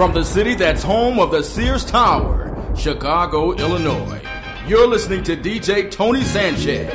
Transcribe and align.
From 0.00 0.14
the 0.14 0.24
city 0.24 0.54
that's 0.54 0.82
home 0.82 1.18
of 1.18 1.30
the 1.30 1.42
Sears 1.42 1.84
Tower, 1.84 2.56
Chicago, 2.74 3.52
Illinois, 3.52 4.22
you're 4.66 4.86
listening 4.86 5.22
to 5.24 5.36
DJ 5.36 5.90
Tony 5.90 6.24
Sanchez. 6.24 6.90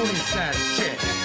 Tony 0.00 0.14
Sanchez. 0.14 1.19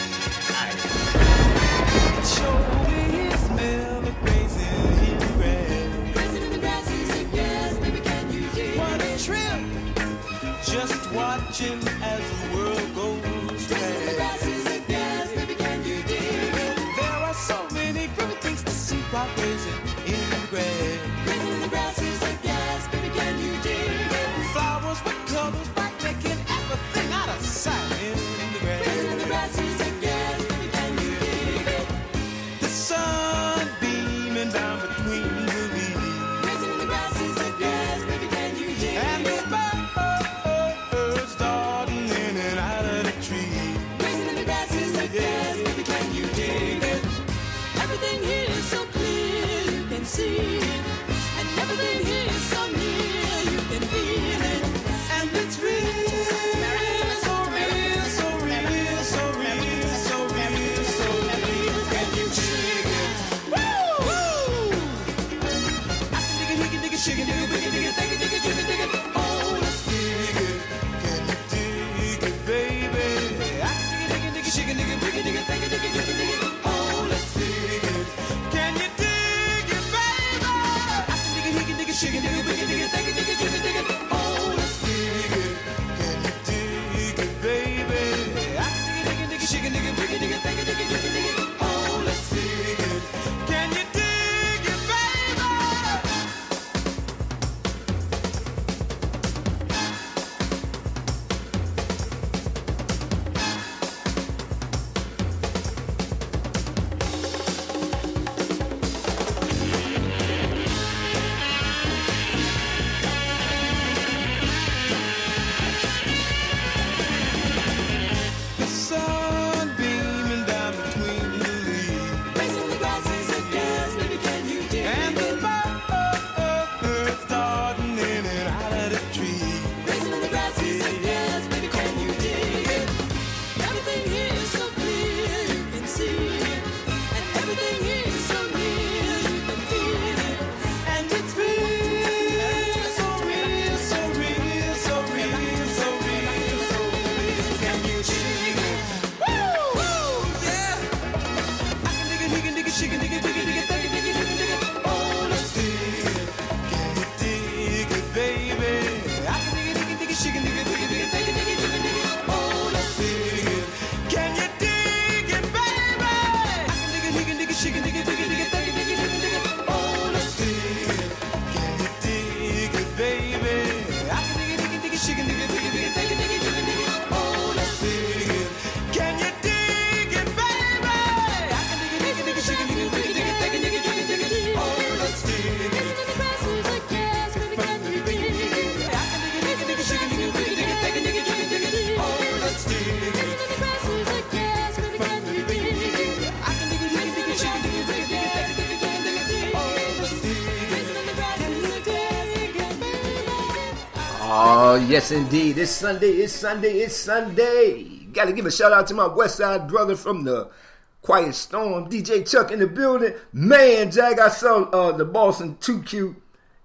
Oh, 204.38 204.76
yes, 204.76 205.12
indeed. 205.12 205.58
It's 205.58 205.72
Sunday, 205.72 206.10
it's 206.10 206.34
Sunday, 206.34 206.80
it's 206.80 206.94
Sunday. 206.94 207.84
Gotta 208.12 208.34
give 208.34 208.46
a 208.46 208.52
shout 208.52 208.74
out 208.74 208.86
to 208.88 208.94
my 208.94 209.08
West 209.08 209.38
Side 209.38 209.66
brother 209.66 209.96
from 209.96 210.26
the 210.26 210.50
Quiet 211.02 211.34
Storm, 211.36 211.90
DJ 211.90 212.30
Chuck 212.30 212.52
in 212.52 212.60
the 212.60 212.68
building. 212.68 213.14
Man, 213.32 213.92
Jack, 213.92 214.20
I 214.20 214.28
saw 214.28 214.64
uh, 214.64 214.92
the 214.92 215.06
Boston 215.06 215.56
2Q 215.62 216.18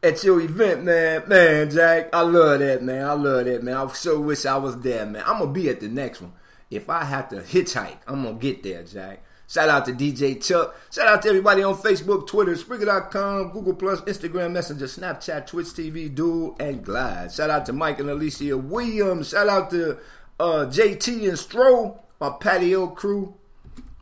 at 0.02 0.24
your 0.24 0.40
event, 0.40 0.82
man. 0.82 1.22
Man, 1.28 1.70
Jack, 1.70 2.08
I 2.12 2.22
love 2.22 2.58
that, 2.58 2.82
man. 2.82 3.04
I 3.04 3.12
love 3.12 3.44
that, 3.44 3.62
man. 3.62 3.76
I 3.76 3.86
so 3.92 4.18
wish 4.18 4.46
I 4.46 4.56
was 4.56 4.76
there, 4.80 5.06
man. 5.06 5.22
I'm 5.24 5.38
gonna 5.38 5.52
be 5.52 5.68
at 5.68 5.78
the 5.78 5.88
next 5.88 6.20
one. 6.20 6.32
If 6.72 6.90
I 6.90 7.04
have 7.04 7.28
to 7.28 7.36
hitchhike, 7.36 7.98
I'm 8.08 8.24
gonna 8.24 8.34
get 8.36 8.64
there, 8.64 8.82
Jack. 8.82 9.22
Shout 9.50 9.68
out 9.68 9.84
to 9.86 9.92
DJ 9.92 10.40
Chuck. 10.40 10.76
Shout 10.92 11.08
out 11.08 11.22
to 11.22 11.28
everybody 11.28 11.64
on 11.64 11.74
Facebook, 11.74 12.28
Twitter, 12.28 12.54
Springer.com, 12.54 13.50
Google 13.50 13.74
Plus, 13.74 14.00
Instagram 14.02 14.52
Messenger, 14.52 14.86
Snapchat, 14.86 15.48
Twitch 15.48 15.66
TV, 15.66 16.14
Duel, 16.14 16.54
and 16.60 16.84
Glide. 16.84 17.32
Shout 17.32 17.50
out 17.50 17.66
to 17.66 17.72
Mike 17.72 17.98
and 17.98 18.08
Alicia 18.08 18.56
Williams. 18.56 19.30
Shout 19.30 19.48
out 19.48 19.70
to 19.70 19.98
uh, 20.38 20.66
JT 20.66 21.28
and 21.28 21.36
Stro, 21.36 21.98
my 22.20 22.30
patio 22.38 22.86
crew. 22.86 23.34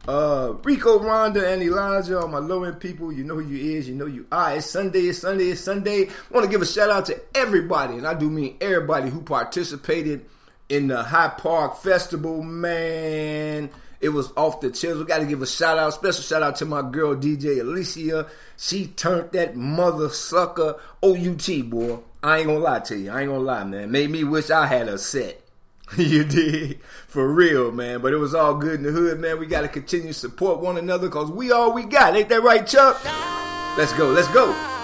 Uh, 0.06 0.53
Rico, 0.62 1.00
Ronda 1.00 1.51
and 1.51 1.62
Elijah, 1.62 2.19
all 2.19 2.29
my 2.29 2.39
low 2.39 2.65
end 2.65 2.79
people, 2.79 3.11
you 3.11 3.25
know 3.25 3.37
who 3.37 3.49
you 3.49 3.79
is, 3.79 3.89
you 3.89 3.94
know 3.94 4.05
you 4.05 4.27
are. 4.31 4.56
It's 4.56 4.67
Sunday, 4.67 5.01
it's 5.01 5.21
Sunday, 5.21 5.47
it's 5.47 5.62
Sunday. 5.62 6.11
want 6.31 6.44
to 6.44 6.51
give 6.51 6.61
a 6.61 6.67
shout 6.67 6.91
out 6.91 7.06
to 7.06 7.19
everybody, 7.35 7.94
and 7.94 8.06
I 8.06 8.12
do 8.12 8.29
mean 8.29 8.59
everybody 8.61 9.09
who 9.09 9.23
participated 9.23 10.27
in 10.69 10.89
the 10.89 11.03
High 11.03 11.29
Park 11.29 11.79
Festival, 11.79 12.43
man. 12.43 13.71
It 14.00 14.11
was 14.11 14.33
off 14.37 14.61
the 14.61 14.71
chills. 14.71 14.99
We 14.99 15.05
got 15.05 15.19
to 15.19 15.27
give 15.27 15.43
a 15.43 15.47
shout 15.47 15.79
out, 15.79 15.95
special 15.95 16.23
shout 16.23 16.43
out 16.43 16.56
to 16.56 16.65
my 16.65 16.83
girl 16.83 17.17
DJ 17.17 17.61
Alicia. 17.61 18.27
She 18.56 18.87
turned 18.87 19.33
that 19.33 19.56
mother 19.56 20.09
sucker 20.09 20.77
OUT, 21.03 21.49
boy. 21.65 21.99
I 22.23 22.39
ain't 22.39 22.47
gonna 22.47 22.59
lie 22.59 22.81
to 22.81 22.97
you. 22.97 23.11
I 23.11 23.23
ain't 23.23 23.31
gonna 23.31 23.43
lie, 23.43 23.65
man. 23.65 23.91
Made 23.91 24.11
me 24.11 24.25
wish 24.25 24.50
I 24.50 24.67
had 24.67 24.89
a 24.89 24.99
set. 24.99 25.41
you 25.97 26.25
did. 26.25 26.81
For 27.06 27.27
real, 27.33 27.73
man. 27.73 28.00
But 28.00 28.12
it 28.12 28.19
was 28.19 28.35
all 28.35 28.55
good 28.55 28.75
in 28.75 28.83
the 28.83 28.93
hood, 28.93 29.21
man. 29.21 29.39
We 29.39 29.47
got 29.47 29.62
to 29.62 29.69
continue 29.69 30.12
support 30.12 30.61
one 30.61 30.77
another 30.77 31.09
because 31.09 31.31
we 31.31 31.53
all 31.53 31.73
we 31.73 31.85
got. 31.85 32.17
Ain't 32.17 32.29
that 32.29 32.43
right, 32.43 32.67
Chuck? 32.67 33.03
Let's 33.77 33.93
go. 33.94 34.11
Let's 34.11 34.29
go. 34.29 34.78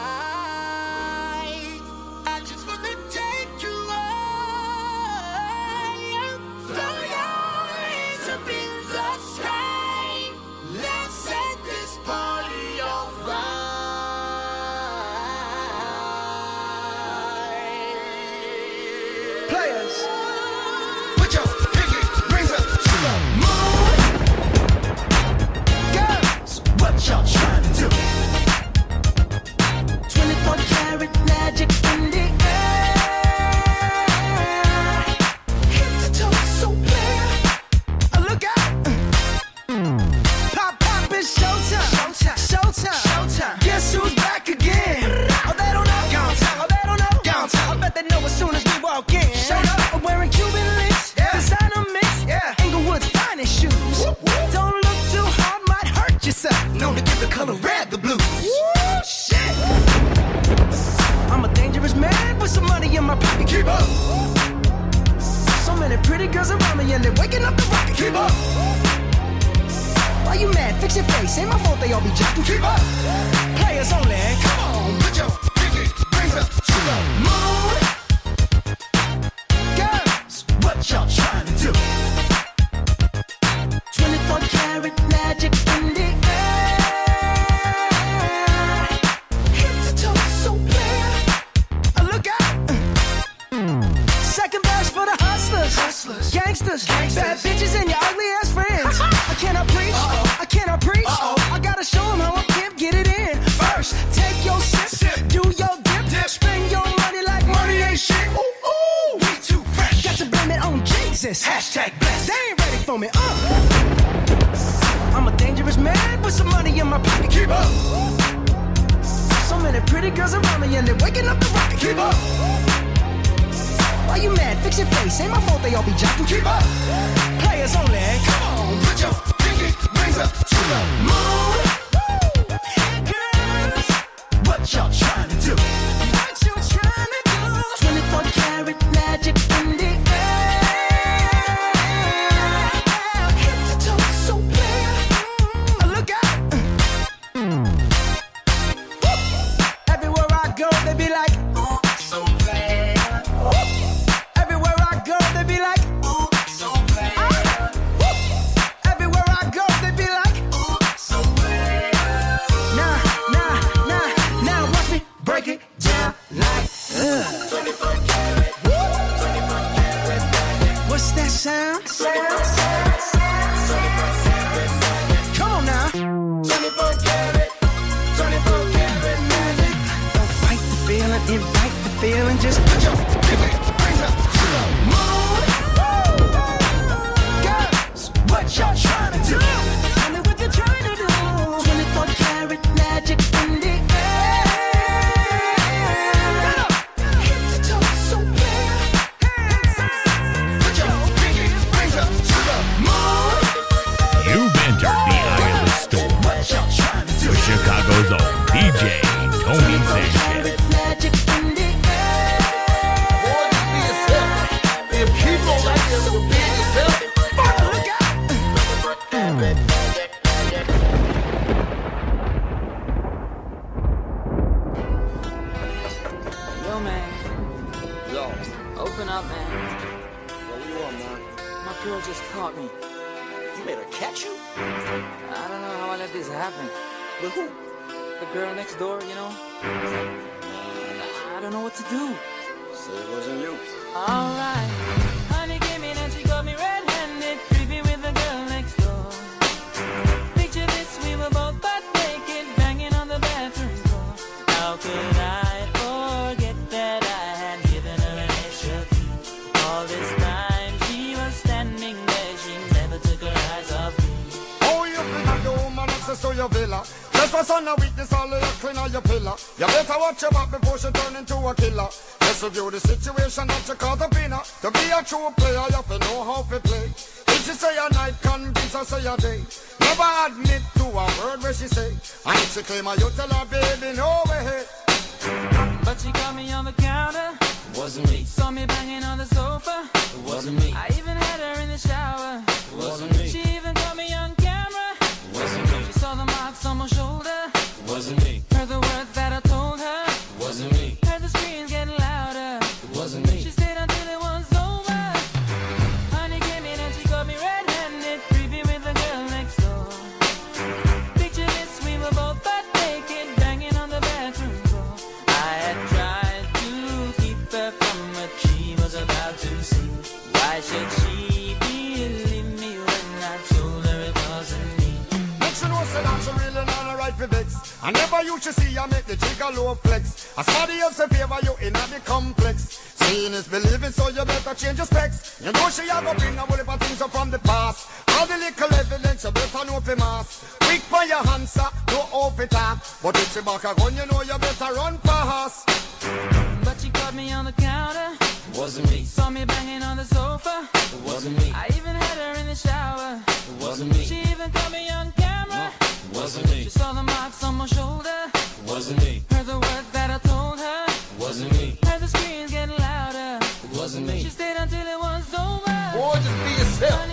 me. 351.36 351.52
I 351.54 351.66
even 351.76 351.94
had 351.94 352.16
her 352.18 352.40
in 352.40 352.46
the 352.46 352.54
shower. 352.54 353.20
It 353.26 353.62
wasn't 353.62 353.90
me. 353.92 354.04
She 354.04 354.20
even 354.32 354.50
caught 354.50 354.72
me 354.72 354.88
on 354.90 355.12
camera. 355.12 355.70
No, 356.12 356.20
wasn't 356.20 356.50
me. 356.50 356.64
She 356.64 356.70
saw 356.70 356.92
the 356.92 357.02
marks 357.02 357.42
on 357.44 357.54
my 357.56 357.66
shoulder. 357.66 358.20
It 358.34 358.64
wasn't 358.66 359.02
me. 359.04 359.22
Heard 359.30 359.46
the 359.46 359.58
words 359.58 359.90
that 359.92 360.10
I 360.10 360.18
told 360.28 360.58
her. 360.58 360.84
It 360.86 361.20
wasn't 361.20 361.52
me. 361.52 361.78
Heard 361.84 362.00
the 362.00 362.08
screams 362.08 362.50
getting 362.50 362.76
louder. 362.76 363.38
It 363.64 363.78
wasn't 363.78 364.06
me. 364.06 364.22
She 364.22 364.30
stayed 364.30 364.56
until 364.56 364.86
it 364.86 365.00
was 365.00 365.34
over. 365.34 365.76
Boy, 365.94 366.14
just 366.24 366.38
be 366.44 366.50
yourself. 366.62 367.10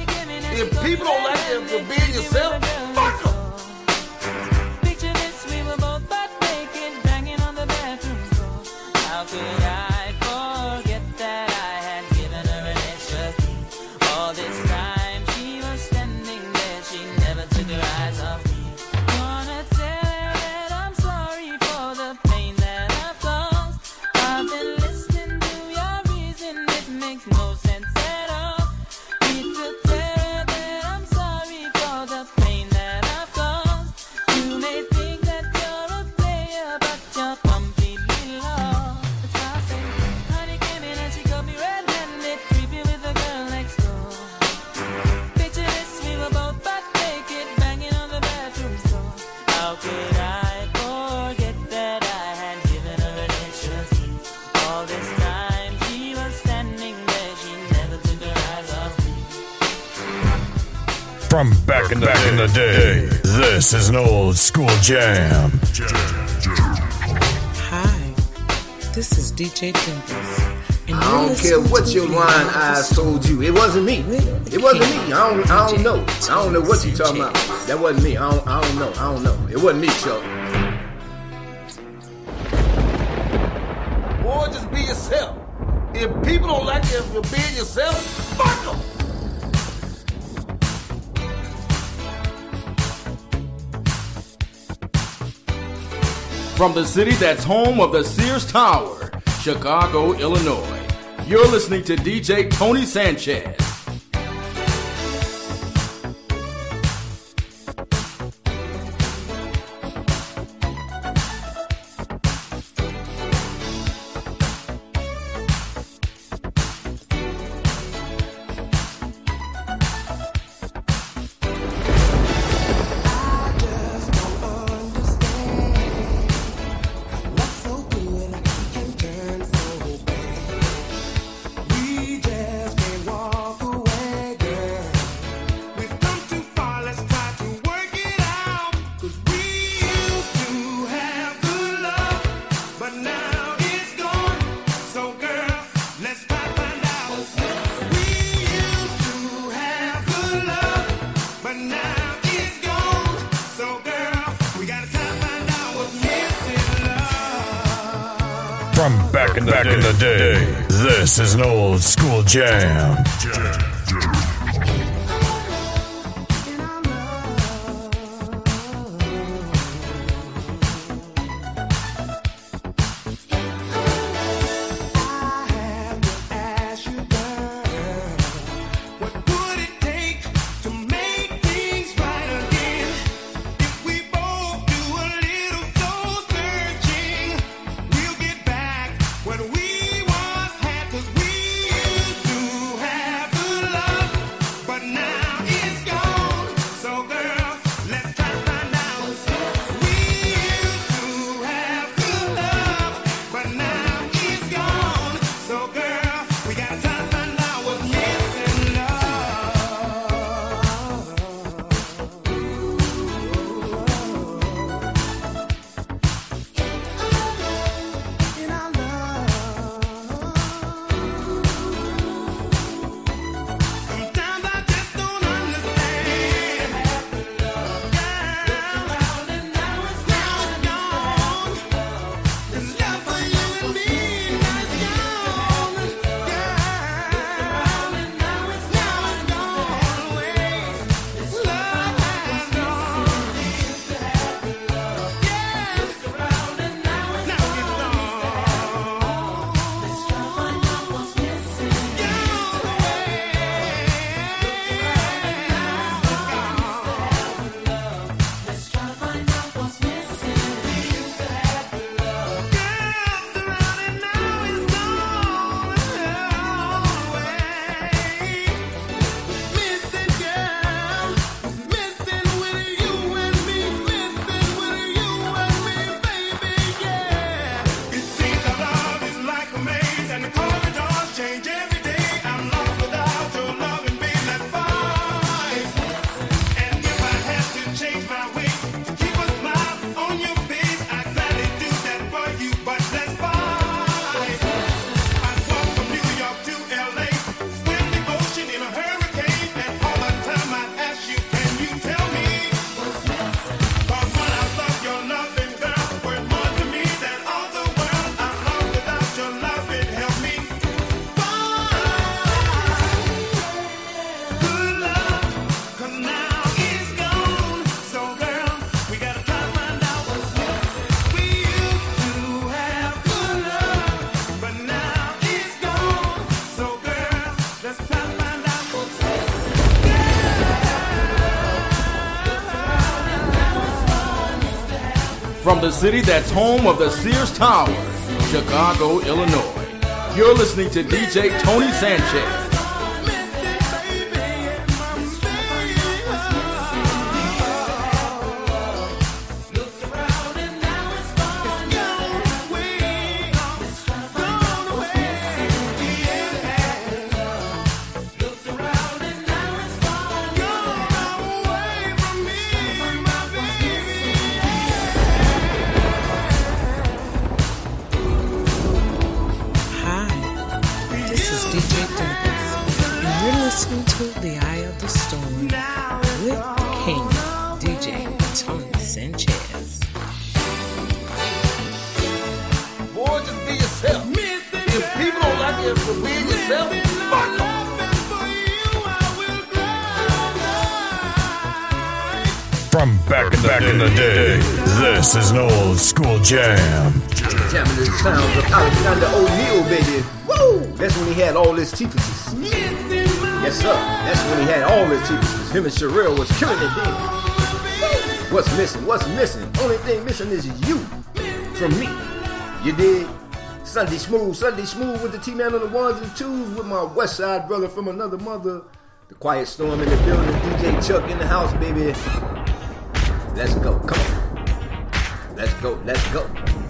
If 0.53 0.69
people 0.83 1.05
don't 1.05 1.23
like 1.23 1.49
you 1.49 1.61
for 1.65 1.83
being 1.89 2.13
yourself, 2.13 2.60
This 63.71 63.83
is 63.83 63.89
an 63.89 63.95
old 63.95 64.35
school 64.35 64.67
jam. 64.81 65.49
Hi, 67.69 68.13
this 68.93 69.17
is 69.17 69.31
DJ 69.31 69.71
Dimples. 69.71 70.39
And 70.89 70.97
I 70.97 71.25
don't 71.25 71.37
care 71.37 71.61
what 71.71 71.93
your 71.93 72.05
blind 72.07 72.49
eyes 72.49 72.89
told 72.89 73.25
you. 73.25 73.41
It 73.41 73.53
wasn't 73.53 73.85
me. 73.85 73.99
It 73.99 74.61
wasn't 74.61 74.81
me. 74.81 75.13
I 75.13 75.29
don't. 75.29 75.49
I 75.49 75.69
don't 75.69 75.83
know. 75.83 76.05
I 76.23 76.43
don't 76.43 76.51
know 76.51 76.59
what 76.59 76.83
you 76.85 76.91
talking 76.91 77.21
about. 77.21 77.33
That 77.67 77.79
wasn't 77.79 78.03
me. 78.03 78.17
I 78.17 78.29
don't. 78.29 78.45
I 78.45 78.59
don't 78.59 78.77
know. 78.77 78.91
I 78.91 79.13
don't 79.13 79.23
know. 79.23 79.47
It 79.49 79.55
wasn't 79.55 79.83
me, 79.83 79.87
Chuck. 79.87 80.21
From 96.61 96.75
the 96.75 96.85
city 96.85 97.13
that's 97.13 97.43
home 97.43 97.79
of 97.79 97.91
the 97.91 98.03
Sears 98.03 98.45
Tower, 98.45 99.09
Chicago, 99.41 100.13
Illinois, 100.13 100.87
you're 101.25 101.47
listening 101.47 101.83
to 101.85 101.95
DJ 101.95 102.51
Tony 102.51 102.85
Sanchez. 102.85 103.60
Jam. 162.31 163.10
the 335.61 335.71
city 335.71 336.01
that's 336.01 336.31
home 336.31 336.65
of 336.65 336.79
the 336.79 336.89
Sears 336.89 337.31
Tower, 337.37 337.67
Chicago, 338.31 338.99
Illinois. 339.01 339.67
You're 340.15 340.33
listening 340.33 340.71
to 340.71 340.83
DJ 340.83 341.39
Tony 341.43 341.71
Sanchez. 341.73 342.40
This 395.13 395.25
is 395.25 395.31
an 395.31 395.39
old 395.39 395.77
school 395.77 396.19
jam. 396.19 396.93
Jamming 397.11 397.75
the 397.75 397.85
sounds 398.01 398.37
of 398.37 398.45
Alexander 398.45 399.07
O'Neal, 399.07 399.63
baby. 399.63 400.07
Woo! 400.25 400.65
That's 400.77 400.95
when 400.95 401.07
he 401.07 401.19
had 401.19 401.35
all 401.35 401.51
his 401.51 401.69
teefuses. 401.73 402.33
Yes, 402.39 403.57
sir. 403.57 403.73
That's 403.73 404.23
when 404.29 404.39
he 404.39 404.45
had 404.45 404.63
all 404.63 404.85
his 404.85 405.05
teefuses. 405.05 405.51
Him 405.51 405.65
and 405.65 405.73
Cherrelle 405.73 406.17
was 406.17 406.31
killing 406.39 406.55
it 406.55 406.75
then. 406.77 408.31
What's 408.31 408.55
missing? 408.55 408.85
What's 408.85 409.05
missing? 409.09 409.51
Only 409.59 409.75
thing 409.79 410.05
missing 410.05 410.29
is 410.29 410.45
you 410.65 410.77
from 411.55 411.77
me. 411.77 411.89
You 412.63 412.71
did. 412.71 413.05
Sunday 413.65 413.97
Smooth, 413.97 414.33
Sunday 414.33 414.63
Smooth 414.63 415.03
with 415.03 415.11
the 415.11 415.17
T-Man 415.17 415.53
on 415.53 415.59
the 415.59 415.67
ones 415.67 415.99
and 415.99 416.15
twos 416.15 416.55
with 416.55 416.67
my 416.67 416.83
West 416.83 417.17
Side 417.17 417.49
brother 417.49 417.67
from 417.67 417.89
another 417.89 418.17
mother. 418.17 418.61
The 419.09 419.15
Quiet 419.15 419.49
Storm 419.49 419.81
in 419.81 419.89
the 419.89 419.97
building, 420.05 420.31
DJ 420.39 420.87
Chuck 420.87 421.11
in 421.11 421.17
the 421.17 421.27
house, 421.27 421.53
baby. 421.55 421.87
Let's 423.35 423.55
go. 423.55 423.77
Come 423.79 423.99
on. 423.99 424.10
Let's 425.41 425.53
go. 425.55 425.81
Let's 425.87 426.07
go. 426.13 426.60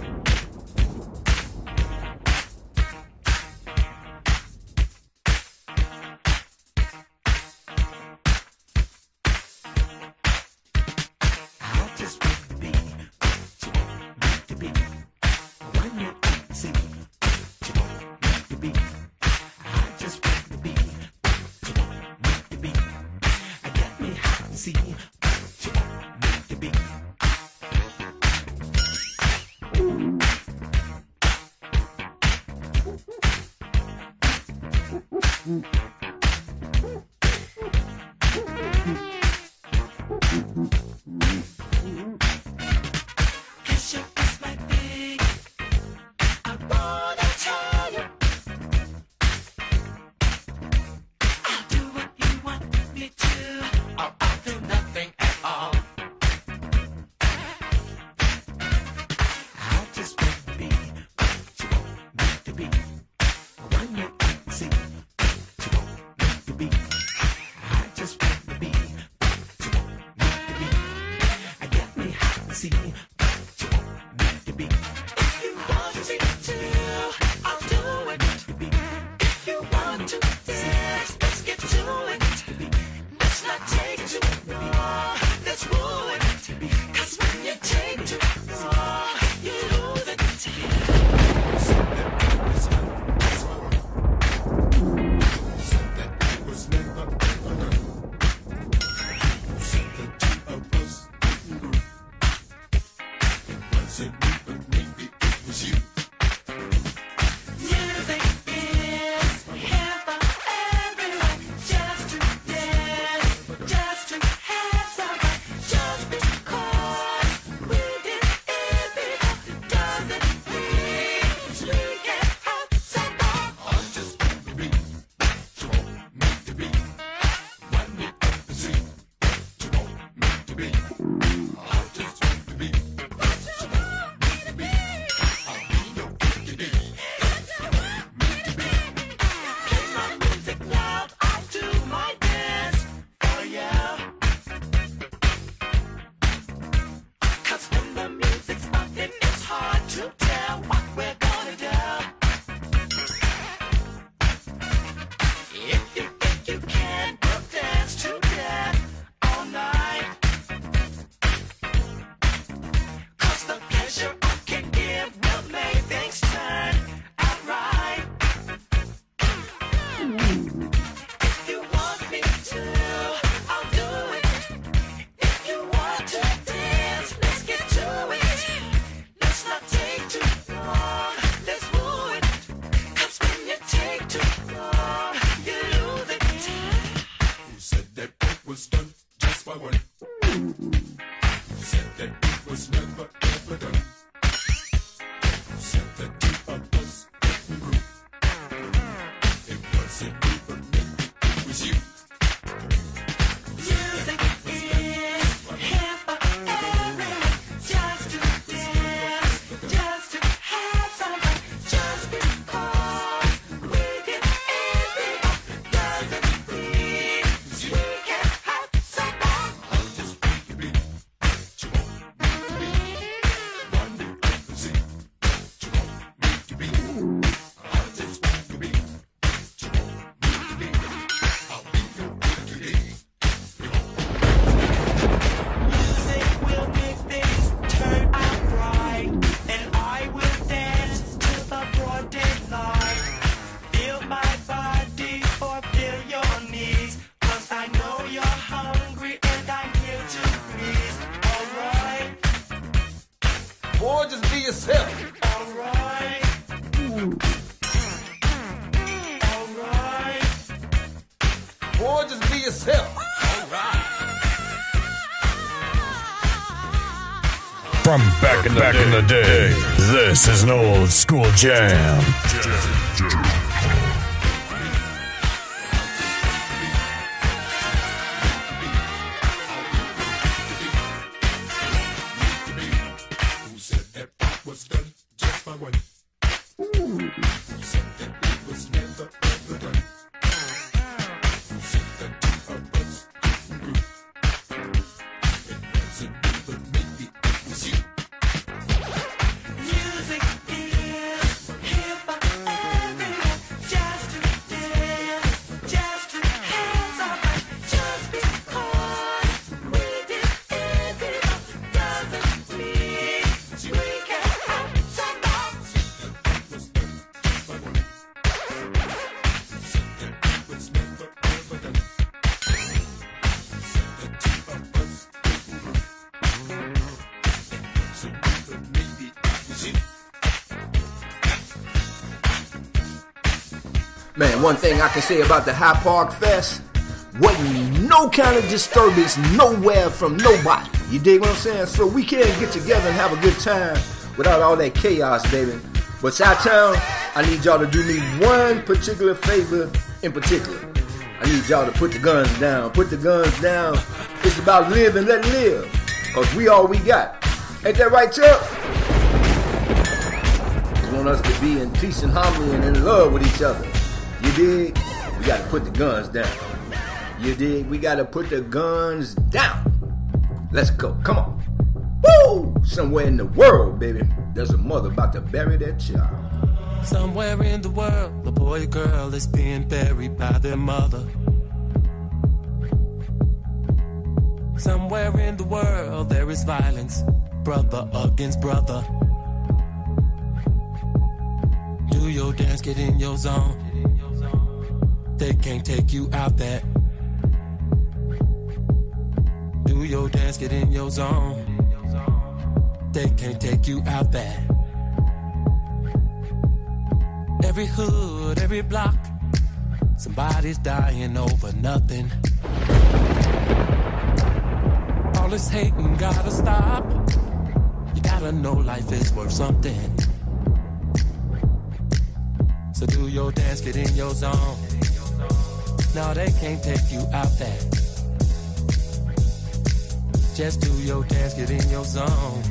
Back 268.42 268.50
in 268.50 268.54
the, 268.54 268.60
back 268.60 268.74
in 268.74 268.90
the 268.90 269.02
day, 269.02 269.54
this 269.92 270.26
is 270.26 270.42
an 270.42 270.50
old 270.50 270.90
school 270.90 271.30
jam. 271.32 272.02
Music 272.32 272.71
one 334.52 334.60
thing 334.60 334.82
I 334.82 334.88
can 334.88 335.00
say 335.00 335.22
about 335.22 335.46
the 335.46 335.54
High 335.54 335.80
Park 335.82 336.12
Fest, 336.12 336.60
wasn't 337.18 337.88
no 337.88 338.10
kind 338.10 338.36
of 338.36 338.46
disturbance 338.50 339.16
nowhere 339.34 339.88
from 339.88 340.18
nobody. 340.18 340.68
You 340.90 340.98
dig 340.98 341.20
what 341.20 341.30
I'm 341.30 341.36
saying? 341.36 341.66
So 341.66 341.86
we 341.86 342.04
can't 342.04 342.38
get 342.38 342.52
together 342.52 342.86
and 342.86 342.94
have 342.94 343.14
a 343.14 343.22
good 343.22 343.38
time 343.38 343.80
without 344.18 344.42
all 344.42 344.54
that 344.56 344.74
chaos, 344.74 345.22
baby. 345.30 345.58
But 346.02 346.12
Town, 346.16 346.76
I 347.14 347.24
need 347.30 347.42
y'all 347.42 347.60
to 347.60 347.66
do 347.66 347.82
me 347.84 347.98
one 348.20 348.62
particular 348.64 349.14
favor 349.14 349.70
in 350.02 350.12
particular. 350.12 350.60
I 351.18 351.24
need 351.24 351.48
y'all 351.48 351.64
to 351.64 351.72
put 351.72 351.92
the 351.92 351.98
guns 351.98 352.38
down. 352.38 352.72
Put 352.72 352.90
the 352.90 352.98
guns 352.98 353.40
down. 353.40 353.78
It's 354.22 354.38
about 354.38 354.70
live 354.70 354.96
and 354.96 355.06
let 355.06 355.24
live. 355.28 355.64
Cause 356.12 356.34
we 356.34 356.48
all 356.48 356.66
we 356.66 356.76
got. 356.80 357.24
Ain't 357.64 357.78
that 357.78 357.90
right, 357.90 358.12
Chuck? 358.12 358.42
Want 360.92 361.08
us 361.08 361.22
to 361.22 361.40
be 361.40 361.58
in 361.58 361.70
peace 361.72 362.02
and 362.02 362.12
harmony 362.12 362.52
and 362.52 362.64
in 362.64 362.84
love 362.84 363.14
with 363.14 363.26
each 363.26 363.40
other. 363.40 363.71
You 364.32 364.38
dig? 364.46 364.78
We 365.18 365.26
gotta 365.26 365.44
put 365.50 365.64
the 365.64 365.70
guns 365.70 366.08
down. 366.08 366.32
You 367.20 367.34
dig? 367.34 367.66
We 367.66 367.76
gotta 367.76 368.04
put 368.04 368.30
the 368.30 368.40
guns 368.40 369.14
down. 369.14 370.48
Let's 370.50 370.70
go. 370.70 370.96
Come 371.04 371.18
on. 371.18 372.02
Woo! 372.02 372.54
Somewhere 372.64 373.06
in 373.06 373.18
the 373.18 373.26
world, 373.26 373.78
baby, 373.78 374.00
there's 374.34 374.48
a 374.48 374.56
mother 374.56 374.88
about 374.88 375.12
to 375.12 375.20
bury 375.20 375.58
that 375.58 375.78
child. 375.78 376.16
Somewhere 376.82 377.42
in 377.42 377.60
the 377.60 377.68
world, 377.68 378.26
a 378.26 378.32
boy 378.32 378.62
or 378.62 378.66
girl 378.66 379.12
is 379.12 379.26
being 379.26 379.68
buried 379.68 380.16
by 380.16 380.38
their 380.38 380.56
mother. 380.56 381.06
Somewhere 384.56 385.18
in 385.20 385.36
the 385.36 385.44
world, 385.44 386.08
there 386.08 386.30
is 386.30 386.42
violence, 386.44 387.02
brother 387.44 387.86
against 387.92 388.40
brother. 388.40 388.82
Do 391.90 392.08
your 392.08 392.32
dance, 392.32 392.62
get 392.62 392.78
in 392.78 392.98
your 392.98 393.18
zone. 393.18 393.61
They 395.22 395.34
can't 395.34 395.64
take 395.64 395.92
you 395.92 396.10
out 396.12 396.36
that. 396.38 396.64
Do 399.66 399.84
your 399.84 400.08
dance, 400.08 400.36
get 400.36 400.50
in 400.50 400.72
your 400.72 400.90
zone. 400.90 401.46
They 402.90 403.08
can't 403.10 403.40
take 403.40 403.68
you 403.68 403.84
out 403.86 404.10
that. 404.10 404.40
Every 407.44 407.66
hood, 407.66 408.40
every 408.40 408.62
block, 408.62 408.96
somebody's 409.96 410.58
dying 410.58 411.16
over 411.16 411.52
nothing. 411.52 412.10
All 415.20 415.28
this 415.28 415.48
hating 415.48 415.98
gotta 415.98 416.32
stop. 416.32 416.84
You 417.94 418.02
gotta 418.02 418.32
know 418.32 418.54
life 418.54 418.90
is 418.90 419.12
worth 419.12 419.30
something. 419.30 419.98
So 422.74 422.86
do 422.86 423.06
your 423.06 423.30
dance, 423.30 423.60
get 423.60 423.76
in 423.76 423.94
your 423.94 424.14
zone. 424.14 424.71
No, 425.94 426.14
they 426.14 426.30
can't 426.40 426.62
take 426.62 426.90
you 426.90 427.00
out 427.12 427.38
there. 427.38 427.58
Just 430.34 430.62
do 430.62 430.72
your 430.82 431.04
dance, 431.04 431.34
get 431.34 431.50
in 431.50 431.68
your 431.68 431.84
zone. 431.84 432.42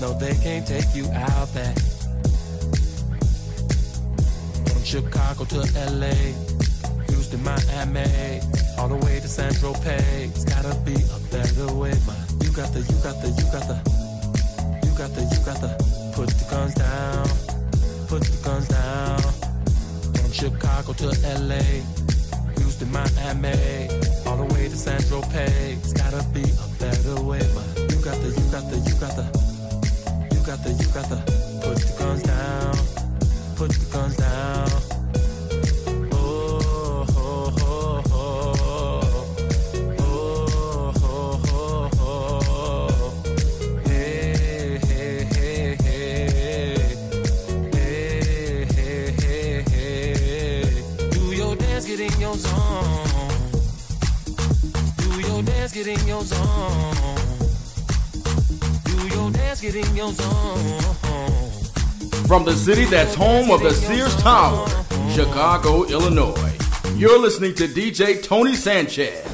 No, 0.00 0.12
they 0.18 0.34
can't 0.34 0.64
take 0.64 0.94
you 0.94 1.04
out 1.10 1.52
there. 1.52 1.74
From 4.66 4.84
Chicago 4.84 5.44
to 5.46 5.60
LA, 5.90 6.14
Houston, 7.08 7.42
Miami, 7.42 8.40
all 8.78 8.88
the 8.88 9.00
way 9.04 9.18
to 9.18 9.26
San 9.26 9.50
Tropez. 9.54 10.30
It's 10.30 10.44
gotta 10.44 10.76
be 10.84 10.94
a 10.94 11.18
better 11.32 11.74
way, 11.74 11.90
man. 12.06 12.26
You 12.40 12.52
got 12.52 12.72
the, 12.72 12.80
you 12.80 12.98
got 13.02 13.20
the, 13.20 13.30
you 13.34 13.46
got 13.50 13.66
the, 13.66 13.78
you 14.86 14.96
got 14.96 15.10
the, 15.14 15.22
you 15.22 15.44
got 15.44 15.60
the. 15.60 16.12
Put 16.14 16.28
the 16.28 16.46
guns 16.50 16.74
down, 16.74 17.26
put 18.06 18.22
the 18.22 18.44
guns 18.44 18.68
down. 18.68 19.20
From 20.14 20.30
Chicago 20.30 20.92
to 20.92 21.06
LA, 21.40 21.82
Houston, 22.82 22.92
Miami, 22.92 23.88
all 24.26 24.36
the 24.36 24.54
way 24.54 24.68
to 24.68 24.76
San 24.76 24.98
Tropez. 25.00 25.78
It's 25.78 25.92
gotta 25.92 26.24
be 26.32 26.42
a 26.42 26.68
better 26.78 27.22
way, 27.22 27.38
man. 27.38 27.88
You 27.90 28.02
got 28.02 28.16
the, 28.20 28.28
you 28.28 28.50
got 28.50 28.68
the, 28.70 28.78
you 28.78 28.94
got 29.00 29.16
the, 29.16 29.24
you 30.34 30.46
got 30.46 30.62
the, 30.62 30.72
you 30.72 30.88
got 30.92 31.08
the. 31.08 31.16
Put 31.62 31.78
the 31.78 31.98
guns 31.98 32.22
down, 32.22 32.74
put 33.56 33.70
the 33.70 33.92
guns 33.92 34.16
down. 34.16 34.91
Your 52.32 52.38
zone. 52.38 53.38
Do 54.96 55.28
your 55.28 55.42
dance, 55.42 55.72
get 55.72 55.86
in 55.86 56.06
your 56.06 56.22
zone. 56.22 56.94
Do 58.84 59.08
your 59.08 59.30
dance, 59.30 59.60
get 59.60 59.74
in 59.74 59.96
your 59.96 60.12
zone. 60.12 60.80
From 62.26 62.44
the 62.44 62.54
city 62.54 62.86
that's 62.86 63.14
home 63.14 63.50
of 63.50 63.62
the 63.62 63.72
Sears 63.72 64.16
Tower, 64.16 64.66
Chicago, 65.10 65.84
Illinois. 65.84 66.56
You're 66.96 67.18
listening 67.18 67.54
to 67.56 67.68
DJ 67.68 68.22
Tony 68.22 68.54
Sanchez. 68.54 69.31